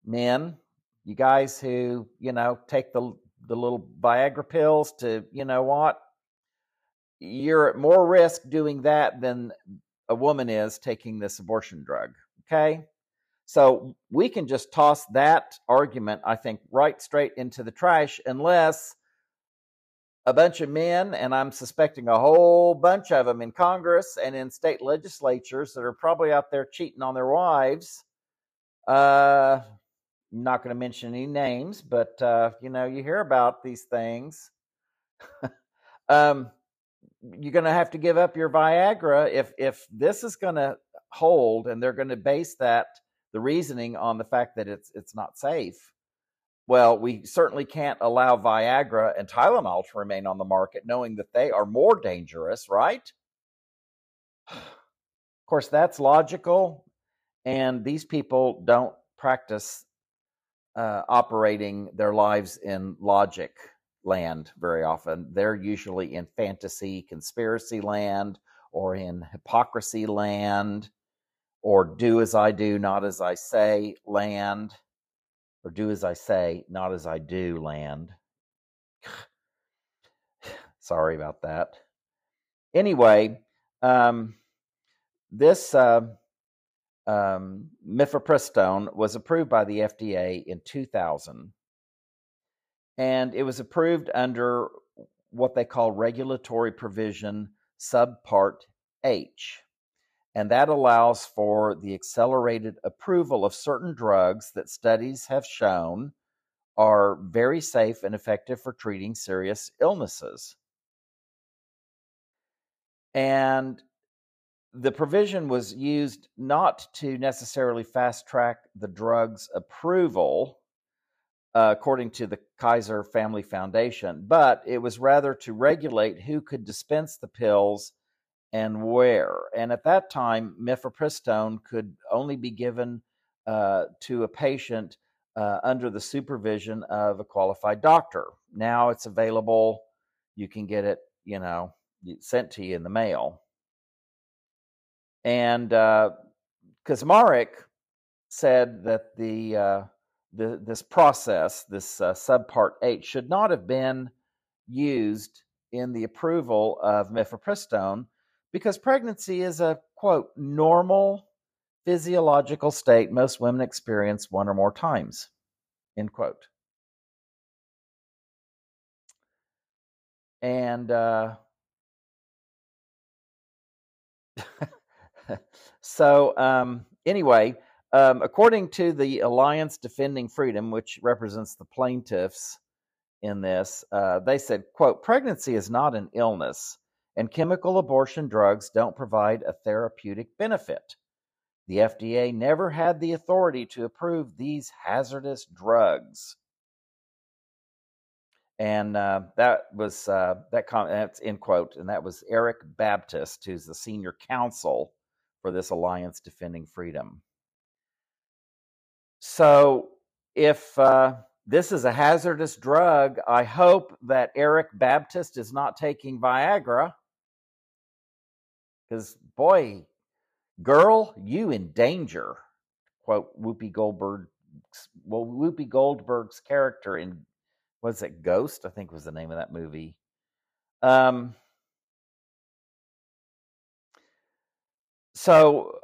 [0.06, 0.56] men,
[1.04, 3.14] you guys who, you know, take the
[3.48, 6.02] the little Viagra pills to, you know what?
[7.20, 9.52] You're at more risk doing that than
[10.10, 12.12] a woman is taking this abortion drug.
[12.46, 12.86] Okay?
[13.46, 18.96] So we can just toss that argument, I think, right straight into the trash unless
[20.26, 24.36] a bunch of men, and I'm suspecting a whole bunch of them in Congress and
[24.36, 28.04] in state legislatures that are probably out there cheating on their wives,
[28.88, 29.60] uh,
[30.34, 33.84] I'm not going to mention any names, but uh, you know, you hear about these
[33.84, 34.50] things.
[36.10, 36.50] um,
[37.40, 40.78] you're going to have to give up your Viagra if if this is going to
[41.10, 42.88] hold, and they're going to base that
[43.34, 45.76] the reasoning on the fact that it's it's not safe.
[46.68, 51.32] Well, we certainly can't allow Viagra and Tylenol to remain on the market, knowing that
[51.34, 53.12] they are more dangerous, right?
[55.44, 56.86] Of course, that's logical,
[57.46, 59.86] and these people don't practice
[60.76, 63.52] uh, operating their lives in logic
[64.06, 65.28] land very often.
[65.32, 68.40] They're usually in fantasy, conspiracy land,
[68.72, 70.90] or in hypocrisy land,
[71.62, 74.74] or do as I do, not as I say land,
[75.64, 78.12] or do as I say, not as I do land.
[80.80, 81.76] Sorry about that.
[82.74, 83.40] Anyway,
[83.82, 84.36] um,
[85.32, 85.74] this.
[85.74, 86.02] Uh,
[87.08, 91.52] um, mifepristone was approved by the FDA in 2000.
[92.98, 94.70] And it was approved under
[95.32, 98.62] what they call regulatory provision subpart
[99.04, 99.62] H.
[100.34, 106.12] And that allows for the accelerated approval of certain drugs that studies have shown
[106.78, 110.58] are very safe and effective for treating serious illnesses.
[113.14, 113.82] And
[114.74, 120.60] the provision was used not to necessarily fast track the drug's approval,
[121.56, 127.18] according to the Kaiser Family Foundation, but it was rather to regulate who could dispense
[127.18, 127.94] the pills
[128.52, 129.36] and where.
[129.56, 133.02] And at that time, mifepristone could only be given
[133.48, 134.98] uh, to a patient
[135.38, 138.26] uh, under the supervision of a qualified doctor.
[138.54, 139.82] Now it's available.
[140.36, 141.74] You can get it, you know,
[142.20, 143.42] sent to you in the mail.
[145.24, 146.12] And uh,
[146.86, 147.48] Kacsmaryk
[148.28, 149.84] said that the, uh,
[150.36, 154.10] the this process, this uh, subpart H, should not have been
[154.68, 158.06] used in the approval of mifepristone
[158.52, 161.28] because pregnancy is a quote normal
[161.86, 165.30] physiological state most women experience one or more times
[165.98, 166.48] end quote.
[170.42, 171.36] And uh,
[175.82, 177.56] so um, anyway,
[177.94, 182.58] um, according to the Alliance Defending Freedom, which represents the plaintiffs
[183.22, 186.78] in this, uh, they said, "quote Pregnancy is not an illness,
[187.16, 190.96] and chemical abortion drugs don't provide a therapeutic benefit.
[191.68, 196.36] The FDA never had the authority to approve these hazardous drugs."
[198.60, 203.46] and uh, that was uh, that com- that's end quote, and that was Erik Baptist,
[203.46, 204.94] who's the senior counsel
[205.42, 207.22] for this alliance defending freedom.
[209.20, 209.90] So,
[210.36, 211.16] if uh,
[211.48, 216.94] this is a hazardous drug, I hope that Erik Baptist is not taking Viagra,
[218.90, 219.86] because boy,
[220.62, 222.38] girl, you in danger.
[223.04, 224.28] Quote Whoopi Goldberg.
[225.06, 227.24] Well, Whoopi Goldberg's character in
[227.82, 228.66] was it Ghost?
[228.66, 229.96] I think was the name of that movie.
[230.82, 231.36] Um,
[235.14, 235.80] so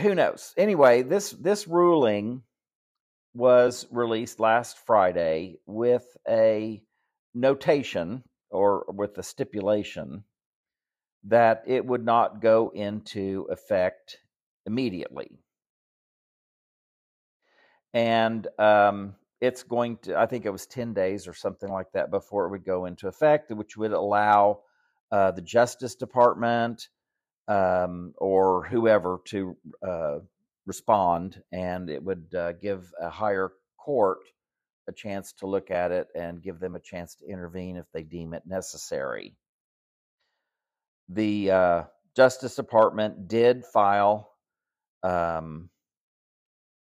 [0.00, 0.54] who knows?
[0.56, 2.42] Anyway, this this ruling
[3.34, 6.82] was released last Friday with a
[7.34, 10.24] notation or with a stipulation
[11.24, 14.18] that it would not go into effect
[14.66, 15.38] immediately.
[17.94, 22.10] And um, it's going to, I think it was 10 days or something like that
[22.10, 24.60] before it would go into effect, which would allow
[25.10, 26.88] uh, the Justice Department
[27.48, 30.18] um, or whoever to uh,
[30.66, 34.20] respond, and it would uh, give a higher court
[34.88, 38.02] a chance to look at it and give them a chance to intervene if they
[38.02, 39.36] deem it necessary.
[41.08, 41.82] The uh,
[42.16, 44.30] Justice Department did file
[45.02, 45.68] um,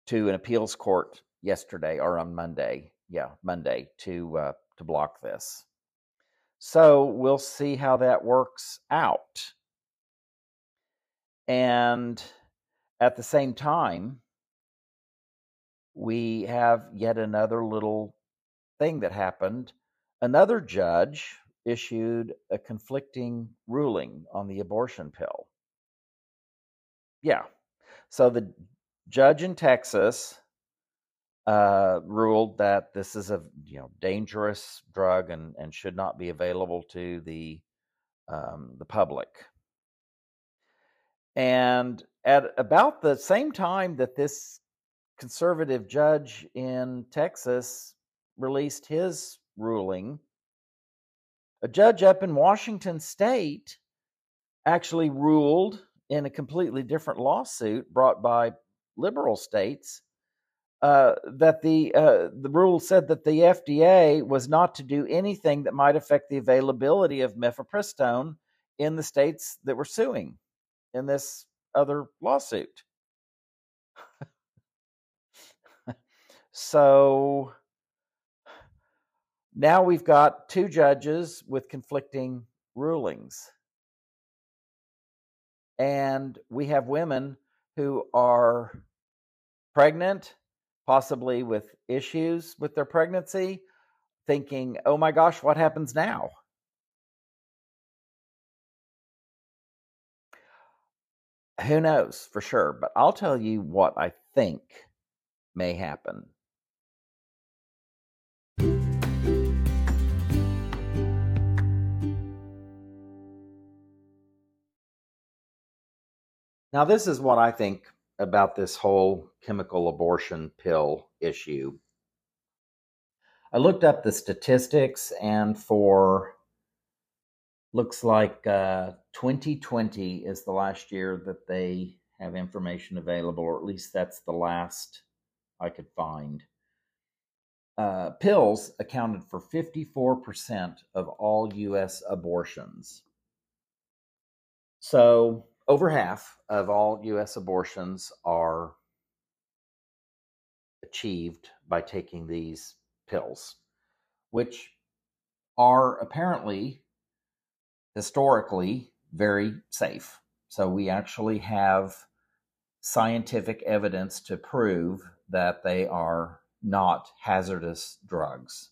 [0.07, 2.91] to an appeals court yesterday or on Monday.
[3.09, 5.65] Yeah, Monday to uh, to block this.
[6.59, 9.53] So we'll see how that works out.
[11.49, 12.23] And
[13.01, 14.21] at the same time,
[15.95, 18.15] we have yet another little
[18.77, 19.73] thing that happened.
[20.21, 21.35] Another judge
[21.65, 25.47] issued a conflicting ruling on the abortion pill.
[27.23, 27.43] Yeah.
[28.09, 28.53] So the
[29.09, 30.39] judge in Texas
[31.47, 36.29] uh, ruled that this is a you know dangerous drug and, and should not be
[36.29, 37.59] available to the
[38.31, 39.29] um, the public.
[41.39, 44.59] And at about the same time that this
[45.17, 47.95] conservative judge in Texas
[48.37, 50.19] released his ruling,
[51.61, 53.77] a judge up in Washington state
[54.65, 58.51] actually ruled in a completely different lawsuit brought by
[58.97, 60.01] liberal states
[60.81, 65.63] uh, that the uh, the rule said that the FDA was not to do anything
[65.63, 68.35] that might affect the availability of mifepristone
[68.77, 70.37] in the states that were suing
[70.93, 72.83] in this other lawsuit.
[76.51, 77.53] so
[79.55, 83.51] now we've got two judges with conflicting rulings.
[85.77, 87.37] And we have women
[87.77, 88.83] who are
[89.73, 90.35] pregnant,
[90.85, 93.61] possibly with issues with their pregnancy,
[94.27, 96.29] thinking, oh my gosh, what happens now?
[101.67, 104.61] Who knows for sure, but I'll tell you what I think
[105.53, 106.25] may happen.
[116.71, 117.83] Now, this is what I think
[118.19, 121.77] about this whole chemical abortion pill issue.
[123.51, 126.35] I looked up the statistics, and for
[127.73, 133.65] looks like uh, 2020 is the last year that they have information available, or at
[133.65, 135.03] least that's the last
[135.59, 136.43] I could find.
[137.77, 142.03] Uh, pills accounted for 54% of all U.S.
[142.09, 143.03] abortions.
[144.81, 147.37] So, over half of all U.S.
[147.37, 148.73] abortions are
[150.83, 152.75] achieved by taking these
[153.07, 153.57] pills,
[154.31, 154.71] which
[155.57, 156.81] are apparently
[157.95, 160.19] historically very safe.
[160.49, 161.95] So we actually have
[162.81, 168.71] scientific evidence to prove that they are not hazardous drugs.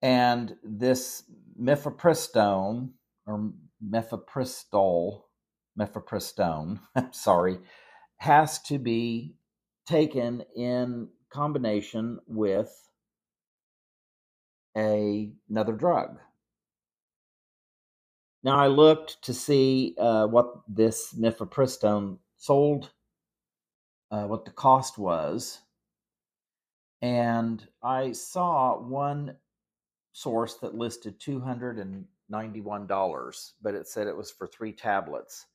[0.00, 1.22] And this
[1.60, 2.90] mifepristone
[3.26, 3.52] or
[3.84, 5.22] mifepristol,
[5.78, 6.80] mifepristone,
[7.12, 7.58] sorry,
[8.16, 9.36] has to be
[9.86, 12.72] taken in combination with
[14.76, 16.18] a, another drug.
[18.44, 22.90] Now I looked to see uh, what this mifepristone sold,
[24.10, 25.60] uh, what the cost was,
[27.00, 29.36] and I saw one
[30.12, 34.72] source that listed two hundred and ninety-one dollars, but it said it was for three
[34.72, 35.46] tablets.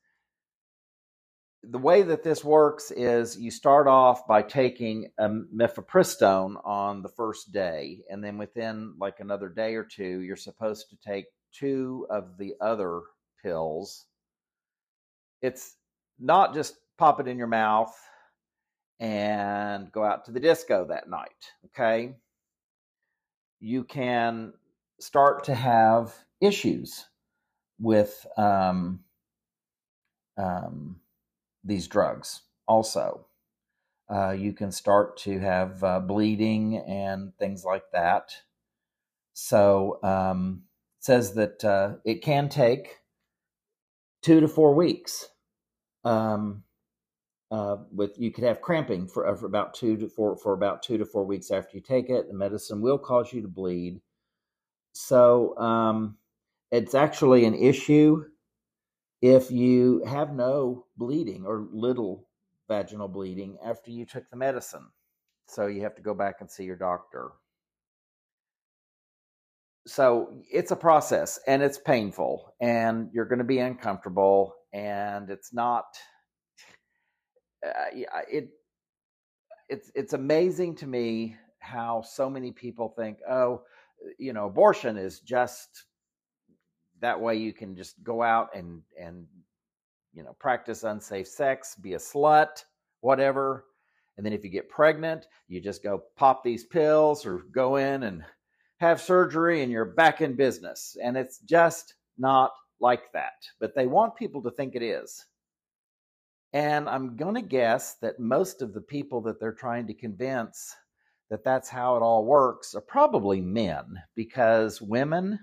[1.63, 7.09] The way that this works is you start off by taking a mifepristone on the
[7.09, 12.07] first day, and then within like another day or two, you're supposed to take two
[12.09, 13.01] of the other
[13.43, 14.05] pills,
[15.41, 15.75] it's
[16.19, 17.95] not just pop it in your mouth
[18.99, 21.51] and go out to the disco that night.
[21.67, 22.15] Okay.
[23.59, 24.53] You can
[24.99, 27.05] start to have issues
[27.79, 29.01] with um,
[30.37, 30.99] um,
[31.63, 33.27] these drugs also.
[34.09, 38.31] Uh, you can start to have uh, bleeding and things like that.
[39.33, 40.63] So um,
[40.99, 42.97] says that uh, it can take
[44.21, 45.27] two to four weeks.
[46.03, 46.63] Um,
[47.49, 50.97] uh, with you could have cramping for, for about two to four for about two
[50.97, 52.27] to four weeks after you take it.
[52.27, 54.01] The medicine will cause you to bleed.
[54.91, 56.17] So um,
[56.71, 58.25] it's actually an issue
[59.21, 62.27] if you have no bleeding or little
[62.67, 64.87] vaginal bleeding after you took the medicine.
[65.47, 67.31] So you have to go back and see your doctor.
[69.87, 75.53] So it's a process and it's painful and you're going to be uncomfortable and it's
[75.53, 75.85] not
[77.65, 78.49] uh, it
[79.69, 83.61] it's it's amazing to me how so many people think oh
[84.19, 85.85] you know abortion is just
[86.99, 89.25] that way you can just go out and and
[90.13, 92.63] you know practice unsafe sex be a slut
[93.01, 93.65] whatever
[94.17, 98.03] and then if you get pregnant you just go pop these pills or go in
[98.03, 98.23] and
[98.77, 103.87] have surgery and you're back in business and it's just not like that but they
[103.87, 105.25] want people to think it is
[106.53, 110.75] and i'm going to guess that most of the people that they're trying to convince
[111.29, 115.39] that that's how it all works are probably men because women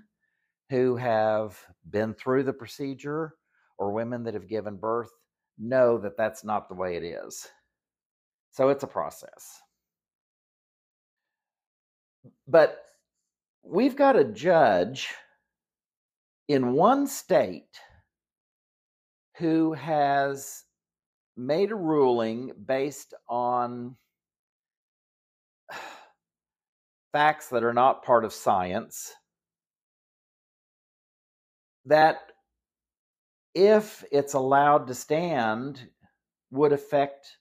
[0.70, 1.58] who have
[1.90, 3.34] been through the procedure
[3.78, 5.10] or women that have given birth
[5.58, 7.46] know that that's not the way it is.
[8.50, 9.60] So it's a process.
[12.48, 12.83] But
[13.64, 15.08] we've got a judge
[16.48, 17.80] in one state
[19.38, 20.64] who has
[21.36, 23.96] made a ruling based on
[27.12, 29.12] facts that are not part of science
[31.86, 32.32] that
[33.54, 35.88] if it's allowed to stand
[36.50, 37.38] would affect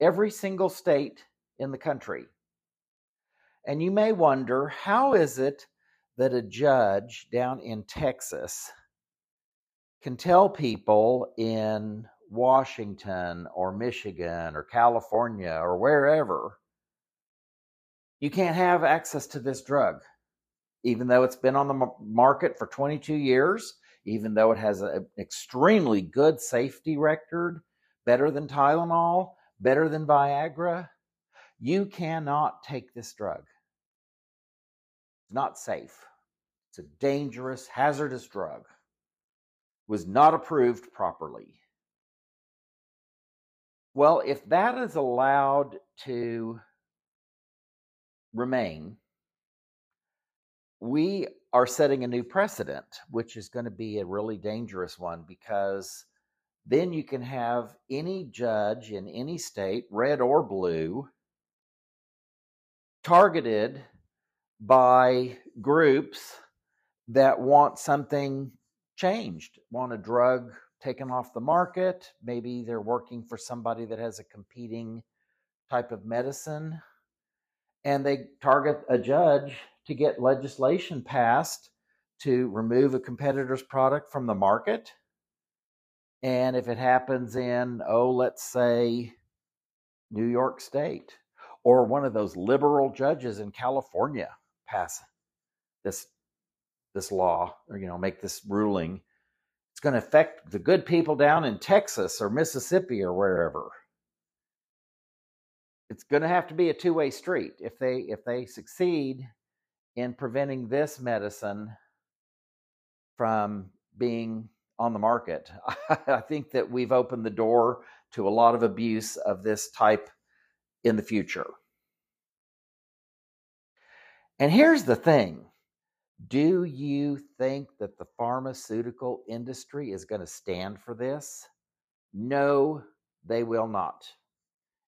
[0.00, 1.24] every single state
[1.58, 2.26] in the country.
[3.66, 5.66] And you may wonder how is it
[6.16, 8.70] that a judge down in Texas
[10.02, 16.58] can tell people in Washington or Michigan or California or wherever
[18.20, 20.00] you can't have access to this drug,
[20.84, 25.06] even though it's been on the market for 22 years even though it has an
[25.18, 27.60] extremely good safety record,
[28.04, 30.88] better than Tylenol, better than Viagra,
[31.60, 33.44] you cannot take this drug.
[35.32, 36.04] Not safe.
[36.70, 38.66] It's a dangerous, hazardous drug.
[39.88, 41.54] Was not approved properly.
[43.94, 46.60] Well, if that is allowed to
[48.32, 48.96] remain,
[50.80, 55.24] we are setting a new precedent, which is going to be a really dangerous one
[55.28, 56.06] because
[56.64, 61.08] then you can have any judge in any state, red or blue,
[63.02, 63.82] targeted
[64.64, 66.36] by groups
[67.08, 68.52] that want something
[68.96, 72.12] changed, want a drug taken off the market.
[72.22, 75.02] Maybe they're working for somebody that has a competing
[75.68, 76.80] type of medicine,
[77.84, 79.56] and they target a judge
[79.86, 81.70] to get legislation passed
[82.20, 84.92] to remove a competitor's product from the market.
[86.22, 89.12] And if it happens in, oh, let's say
[90.12, 91.16] New York State
[91.64, 94.28] or one of those liberal judges in California
[94.72, 95.00] pass
[95.84, 96.06] this
[96.94, 99.00] this law or you know make this ruling
[99.72, 103.70] it's going to affect the good people down in Texas or Mississippi or wherever
[105.90, 109.28] it's going to have to be a two-way street if they if they succeed
[109.96, 111.70] in preventing this medicine
[113.16, 113.66] from
[113.98, 114.48] being
[114.78, 115.50] on the market.
[116.06, 120.08] I think that we've opened the door to a lot of abuse of this type
[120.84, 121.46] in the future.
[124.38, 125.46] And here's the thing
[126.28, 131.46] do you think that the pharmaceutical industry is going to stand for this?
[132.14, 132.82] No,
[133.24, 134.04] they will not.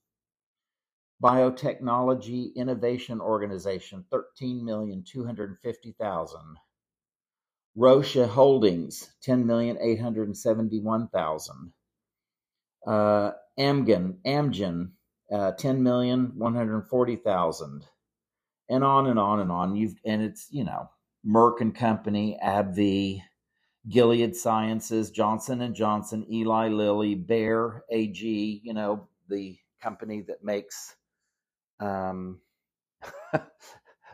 [1.23, 6.55] Biotechnology Innovation Organization, $13,250,000.
[7.77, 11.73] Roche Holdings, 10,871,000.
[12.87, 14.91] Uh, Amgen, Amgen,
[15.33, 17.87] uh, 10 million, 140,000
[18.69, 19.77] and on and on and on.
[19.77, 20.91] You've, and it's, you know,
[21.27, 23.23] Merck and Company, AbbVie,
[23.89, 30.95] Gilead Sciences, Johnson and Johnson, Eli Lilly, Bayer AG, you know, the company that makes
[31.81, 32.41] um,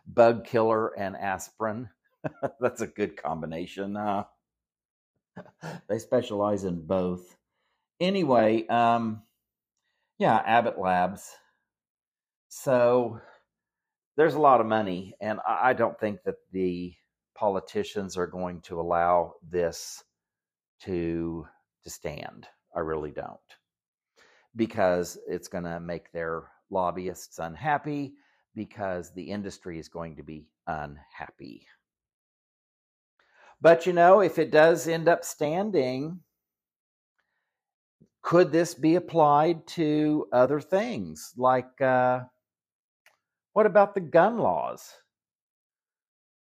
[0.06, 1.88] bug killer and aspirin.
[2.60, 3.96] That's a good combination.
[3.96, 4.24] Uh,
[5.88, 7.36] they specialize in both.
[8.00, 9.22] Anyway, um,
[10.18, 11.30] yeah, Abbott Labs.
[12.48, 13.20] So
[14.16, 16.94] there's a lot of money, and I don't think that the
[17.34, 20.02] politicians are going to allow this
[20.82, 21.46] to
[21.84, 22.46] to stand.
[22.74, 23.38] I really don't.
[24.56, 28.14] Because it's going to make their lobbyists unhappy
[28.54, 31.66] because the industry is going to be unhappy.
[33.61, 36.20] But you know, if it does end up standing,
[38.22, 41.32] could this be applied to other things?
[41.36, 42.20] Like, uh,
[43.52, 44.94] what about the gun laws?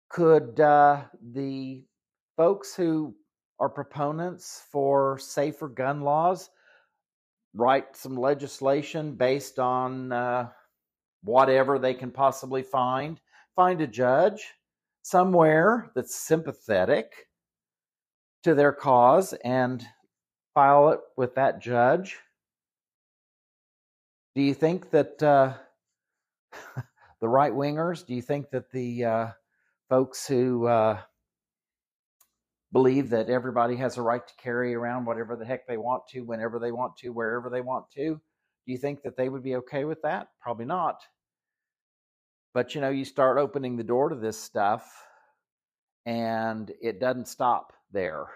[0.10, 1.03] Could uh,
[1.34, 1.84] the
[2.38, 3.16] folks who
[3.60, 6.49] are proponents for safer gun laws
[7.53, 10.49] write some legislation based on uh,
[11.24, 13.20] whatever they can possibly find?
[13.55, 14.53] Find a judge
[15.10, 17.28] somewhere that's sympathetic
[18.43, 19.84] to their cause and
[20.53, 22.18] file it with that judge.
[24.36, 25.53] Do you think that uh,
[27.22, 29.28] the right wingers, do you think that the uh,
[29.89, 30.99] folks who uh,
[32.72, 36.22] believe that everybody has a right to carry around whatever the heck they want to,
[36.22, 38.22] whenever they want to, wherever they want to,
[38.66, 40.28] do you think that they would be okay with that?
[40.39, 41.01] Probably not.
[42.54, 45.06] But you know, you start opening the door to this stuff
[46.06, 48.28] and it doesn't stop there.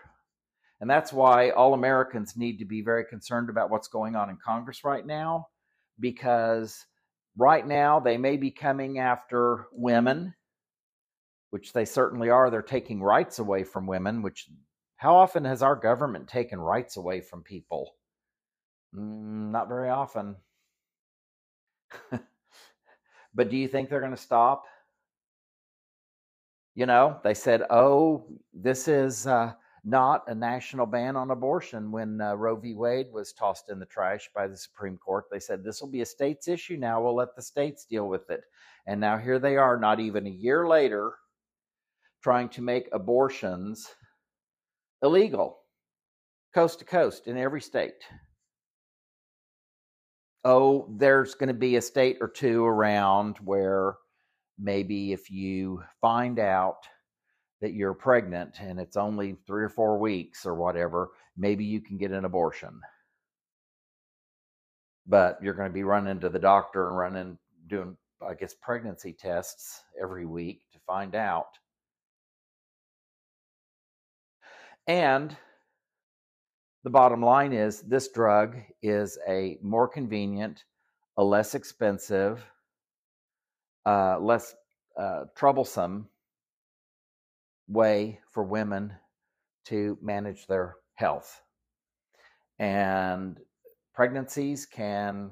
[0.81, 4.37] And that's why all Americans need to be very concerned about what's going on in
[4.43, 5.47] Congress right now,
[5.99, 6.85] because
[7.37, 10.33] right now they may be coming after women,
[11.51, 12.49] which they certainly are.
[12.49, 14.49] They're taking rights away from women, which
[14.97, 17.95] how often has our government taken rights away from people?
[18.95, 20.35] Mm, not very often.
[23.33, 24.65] but do you think they're going to stop?
[26.75, 29.27] You know, they said, oh, this is.
[29.27, 29.53] Uh,
[29.83, 32.73] not a national ban on abortion when uh, Roe v.
[32.73, 35.25] Wade was tossed in the trash by the Supreme Court.
[35.29, 37.01] They said this will be a state's issue now.
[37.01, 38.41] We'll let the states deal with it.
[38.87, 41.13] And now here they are, not even a year later,
[42.21, 43.89] trying to make abortions
[45.01, 45.59] illegal,
[46.53, 48.01] coast to coast in every state.
[50.45, 53.95] Oh, there's going to be a state or two around where
[54.59, 56.85] maybe if you find out
[57.61, 61.97] that you're pregnant and it's only three or four weeks or whatever, maybe you can
[61.97, 62.81] get an abortion.
[65.07, 67.37] But you're going to be running to the doctor and running,
[67.67, 71.57] doing, I guess, pregnancy tests every week to find out.
[74.87, 75.35] And
[76.83, 80.65] the bottom line is this drug is a more convenient,
[81.17, 82.43] a less expensive,
[83.85, 84.55] uh, less
[84.97, 86.07] uh, troublesome
[87.69, 88.93] way for women
[89.65, 91.41] to manage their health.
[92.59, 93.39] And
[93.93, 95.31] pregnancies can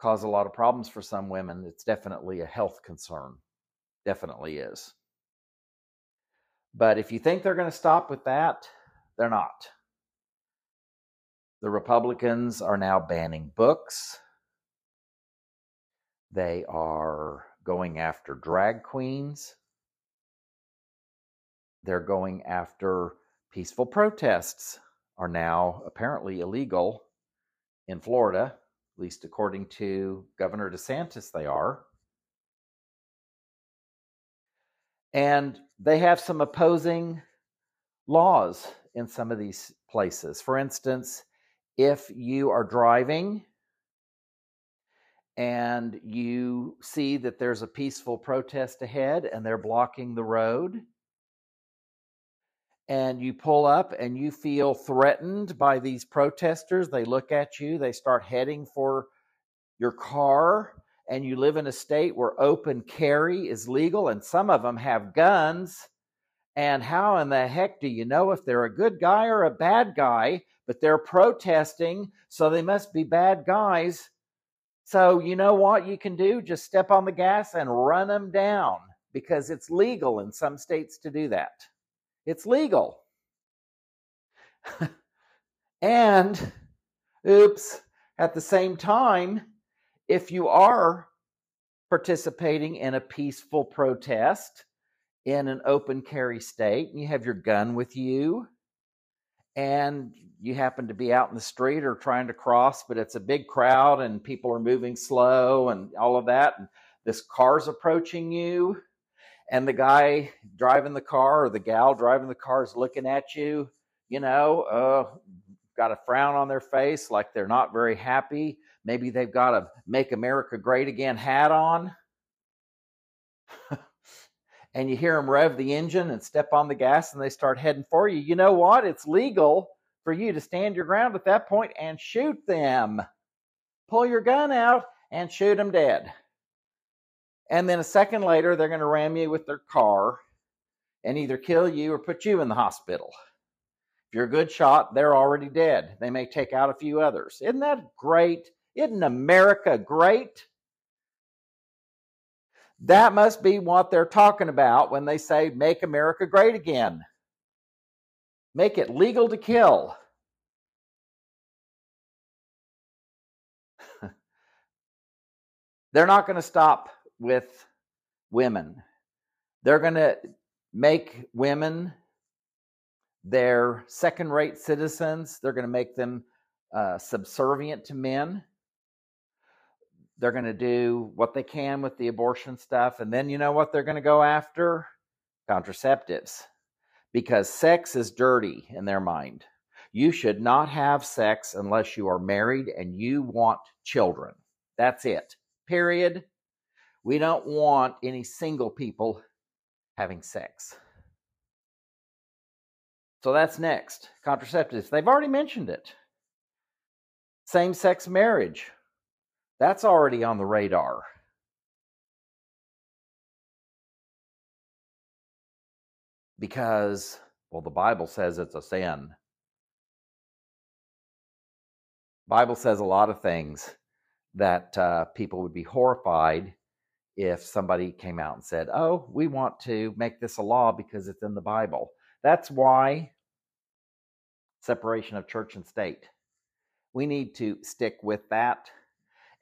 [0.00, 1.64] cause a lot of problems for some women.
[1.64, 3.34] It's definitely a health concern.
[4.04, 4.94] Definitely is.
[6.74, 8.68] But if you think they're going to stop with that,
[9.16, 9.68] they're not.
[11.64, 14.18] The Republicans are now banning books.
[16.30, 19.56] They are going after drag queens.
[21.82, 23.14] They're going after
[23.50, 24.78] peaceful protests
[25.16, 27.04] are now apparently illegal
[27.88, 28.56] in Florida,
[28.98, 31.86] at least according to Governor DeSantis, they are.
[35.14, 37.22] And they have some opposing
[38.06, 40.42] laws in some of these places.
[40.42, 41.24] For instance,
[41.76, 43.44] if you are driving
[45.36, 50.80] and you see that there's a peaceful protest ahead and they're blocking the road,
[52.88, 57.78] and you pull up and you feel threatened by these protesters, they look at you,
[57.78, 59.06] they start heading for
[59.78, 60.74] your car,
[61.10, 64.76] and you live in a state where open carry is legal, and some of them
[64.76, 65.88] have guns.
[66.56, 69.50] And how in the heck do you know if they're a good guy or a
[69.50, 70.42] bad guy?
[70.66, 74.10] But they're protesting, so they must be bad guys.
[74.84, 76.42] So, you know what you can do?
[76.42, 78.78] Just step on the gas and run them down
[79.12, 81.52] because it's legal in some states to do that.
[82.26, 83.00] It's legal.
[85.82, 86.52] and
[87.26, 87.80] Oops.
[88.18, 89.40] At the same time,
[90.08, 91.08] if you are
[91.88, 94.66] participating in a peaceful protest
[95.24, 98.46] in an open carry state and you have your gun with you
[99.56, 103.14] and you happen to be out in the street or trying to cross, but it's
[103.14, 106.68] a big crowd and people are moving slow and all of that, and
[107.04, 108.76] this car's approaching you,
[109.50, 113.34] and the guy driving the car or the gal driving the car is looking at
[113.34, 113.68] you,
[114.08, 115.16] you know, uh,
[115.76, 118.58] got a frown on their face like they're not very happy.
[118.84, 121.94] Maybe they've got a Make America Great Again hat on.
[124.74, 127.58] And you hear them rev the engine and step on the gas and they start
[127.58, 128.18] heading for you.
[128.18, 128.84] You know what?
[128.84, 129.70] It's legal
[130.02, 133.00] for you to stand your ground at that point and shoot them.
[133.88, 136.12] Pull your gun out and shoot them dead.
[137.50, 140.18] And then a second later, they're going to ram you with their car
[141.04, 143.10] and either kill you or put you in the hospital.
[144.08, 145.98] If you're a good shot, they're already dead.
[146.00, 147.38] They may take out a few others.
[147.42, 148.50] Isn't that great?
[148.74, 150.46] Isn't America great?
[152.80, 157.04] That must be what they're talking about when they say, make America great again.
[158.54, 159.96] Make it legal to kill.
[165.92, 167.66] they're not going to stop with
[168.30, 168.82] women.
[169.62, 170.18] They're going to
[170.72, 171.92] make women
[173.24, 175.38] their second rate citizens.
[175.40, 176.22] They're going to make them
[176.74, 178.42] uh, subservient to men.
[180.18, 183.00] They're going to do what they can with the abortion stuff.
[183.00, 184.86] And then you know what they're going to go after?
[185.50, 186.42] Contraceptives.
[187.12, 189.44] Because sex is dirty in their mind.
[189.92, 194.34] You should not have sex unless you are married and you want children.
[194.76, 195.36] That's it.
[195.68, 196.24] Period.
[197.04, 199.22] We don't want any single people
[199.96, 200.76] having sex.
[203.22, 204.10] So that's next.
[204.26, 204.90] Contraceptives.
[204.90, 205.94] They've already mentioned it.
[207.46, 208.66] Same sex marriage.
[209.60, 211.02] That's already on the radar.
[216.38, 217.18] Because,
[217.50, 219.10] well, the Bible says it's a sin.
[222.26, 223.74] Bible says a lot of things
[224.34, 226.54] that uh, people would be horrified
[227.16, 231.06] if somebody came out and said, "Oh, we want to make this a law because
[231.08, 231.90] it's in the Bible."
[232.22, 233.12] That's why
[234.60, 236.08] separation of church and state.
[236.94, 238.70] We need to stick with that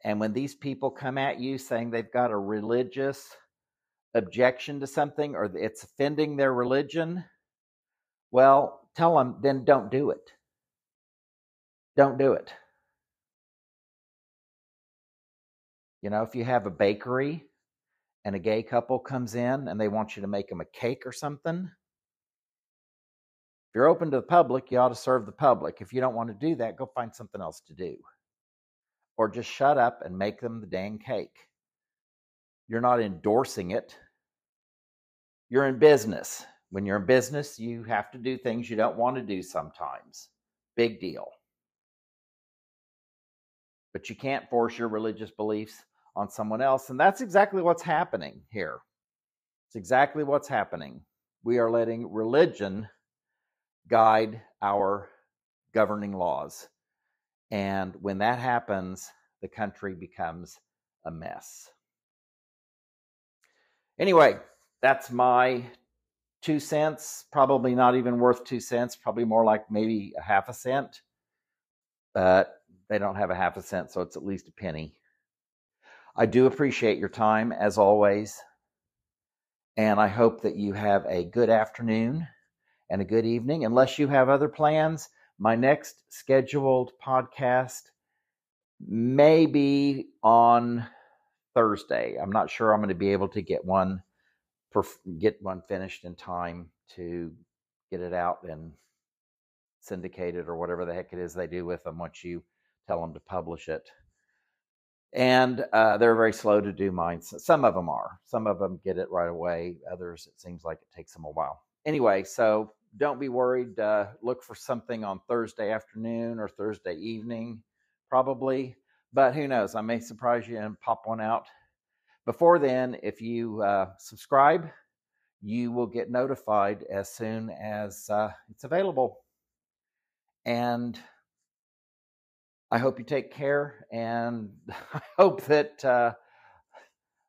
[0.04, 3.36] and when these people come at you saying they've got a religious
[4.14, 7.24] objection to something or it's offending their religion,
[8.30, 10.32] well, tell them then don't do it.
[11.96, 12.52] Don't do it.
[16.02, 17.44] You know, if you have a bakery
[18.24, 21.04] and a gay couple comes in and they want you to make them a cake
[21.06, 21.70] or something,
[23.68, 25.80] if you're open to the public, you ought to serve the public.
[25.80, 27.96] If you don't want to do that, go find something else to do
[29.16, 31.48] or just shut up and make them the dang cake.
[32.68, 33.96] You're not endorsing it.
[35.50, 36.44] You're in business.
[36.70, 40.28] When you're in business, you have to do things you don't want to do sometimes.
[40.76, 41.28] Big deal.
[43.92, 45.84] But you can't force your religious beliefs
[46.16, 46.88] on someone else.
[46.88, 48.78] And that's exactly what's happening here.
[49.68, 51.02] It's exactly what's happening.
[51.44, 52.88] We are letting religion
[53.88, 55.10] guide our
[55.74, 56.68] governing laws.
[57.52, 59.10] And when that happens,
[59.42, 60.58] the country becomes
[61.04, 61.68] a mess.
[63.98, 64.38] Anyway,
[64.80, 65.62] that's my
[66.40, 67.26] two cents.
[67.30, 71.02] Probably not even worth two cents, probably more like maybe a half a cent.
[72.14, 72.54] But
[72.88, 74.96] they don't have a half a cent, so it's at least a penny.
[76.16, 78.40] I do appreciate your time as always.
[79.76, 82.26] And I hope that you have a good afternoon
[82.88, 83.66] and a good evening.
[83.66, 87.82] Unless you have other plans, my next scheduled podcast
[88.86, 90.86] may be on
[91.54, 92.16] Thursday.
[92.20, 94.02] I'm not sure I'm going to be able to get one
[95.18, 97.30] get one finished in time to
[97.90, 98.72] get it out and
[99.80, 102.42] syndicate it or whatever the heck it is they do with them once you
[102.86, 103.90] tell them to publish it.
[105.12, 107.20] And uh, they're very slow to do mine.
[107.20, 108.18] Some of them are.
[108.24, 109.76] Some of them get it right away.
[109.92, 111.60] Others, it seems like it takes them a while.
[111.84, 113.78] Anyway, so don't be worried.
[113.78, 117.62] Uh, look for something on Thursday afternoon or Thursday evening,
[118.08, 118.76] probably.
[119.12, 119.74] But who knows?
[119.74, 121.46] I may surprise you and pop one out.
[122.24, 124.68] Before then, if you uh, subscribe,
[125.42, 129.18] you will get notified as soon as uh, it's available.
[130.44, 130.98] And
[132.70, 134.50] I hope you take care, and
[134.94, 136.12] I hope that uh,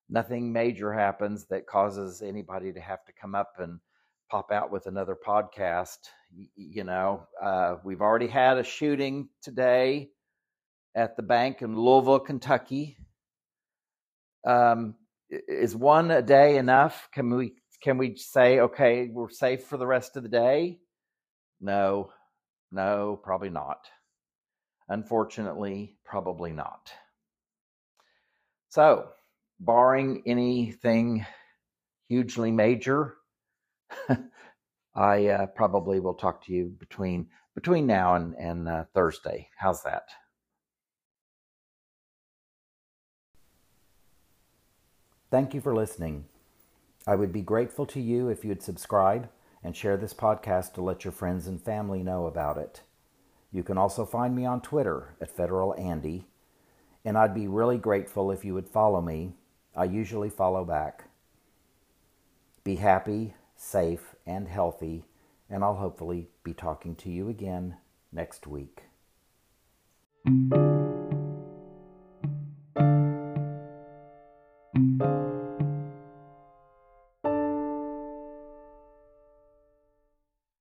[0.09, 3.79] nothing major happens that causes anybody to have to come up and
[4.33, 5.99] pop out with another podcast.
[6.55, 10.09] You know, uh, we've already had a shooting today
[10.95, 12.97] at the bank in Louisville, Kentucky.
[14.43, 14.95] Um,
[15.29, 17.09] is one a day enough?
[17.13, 17.53] Can we
[17.83, 20.79] can we say okay, we're safe for the rest of the day?
[21.61, 22.09] No,
[22.71, 23.85] no, probably not.
[24.89, 26.91] Unfortunately, probably not.
[28.69, 29.09] So,
[29.59, 31.23] barring anything
[32.09, 33.17] hugely major,
[34.95, 39.49] I uh, probably will talk to you between between now and, and uh, Thursday.
[39.57, 40.09] How's that?
[45.29, 46.25] Thank you for listening.
[47.07, 49.29] I would be grateful to you if you'd subscribe
[49.63, 52.81] and share this podcast to let your friends and family know about it.
[53.51, 56.27] You can also find me on Twitter at Federal Andy,
[57.05, 59.33] and I'd be really grateful if you would follow me.
[59.75, 61.05] I usually follow back.
[62.63, 63.33] Be happy,
[63.63, 65.05] safe, and healthy,
[65.49, 67.77] and I'll hopefully be talking to you again
[68.11, 68.83] next week.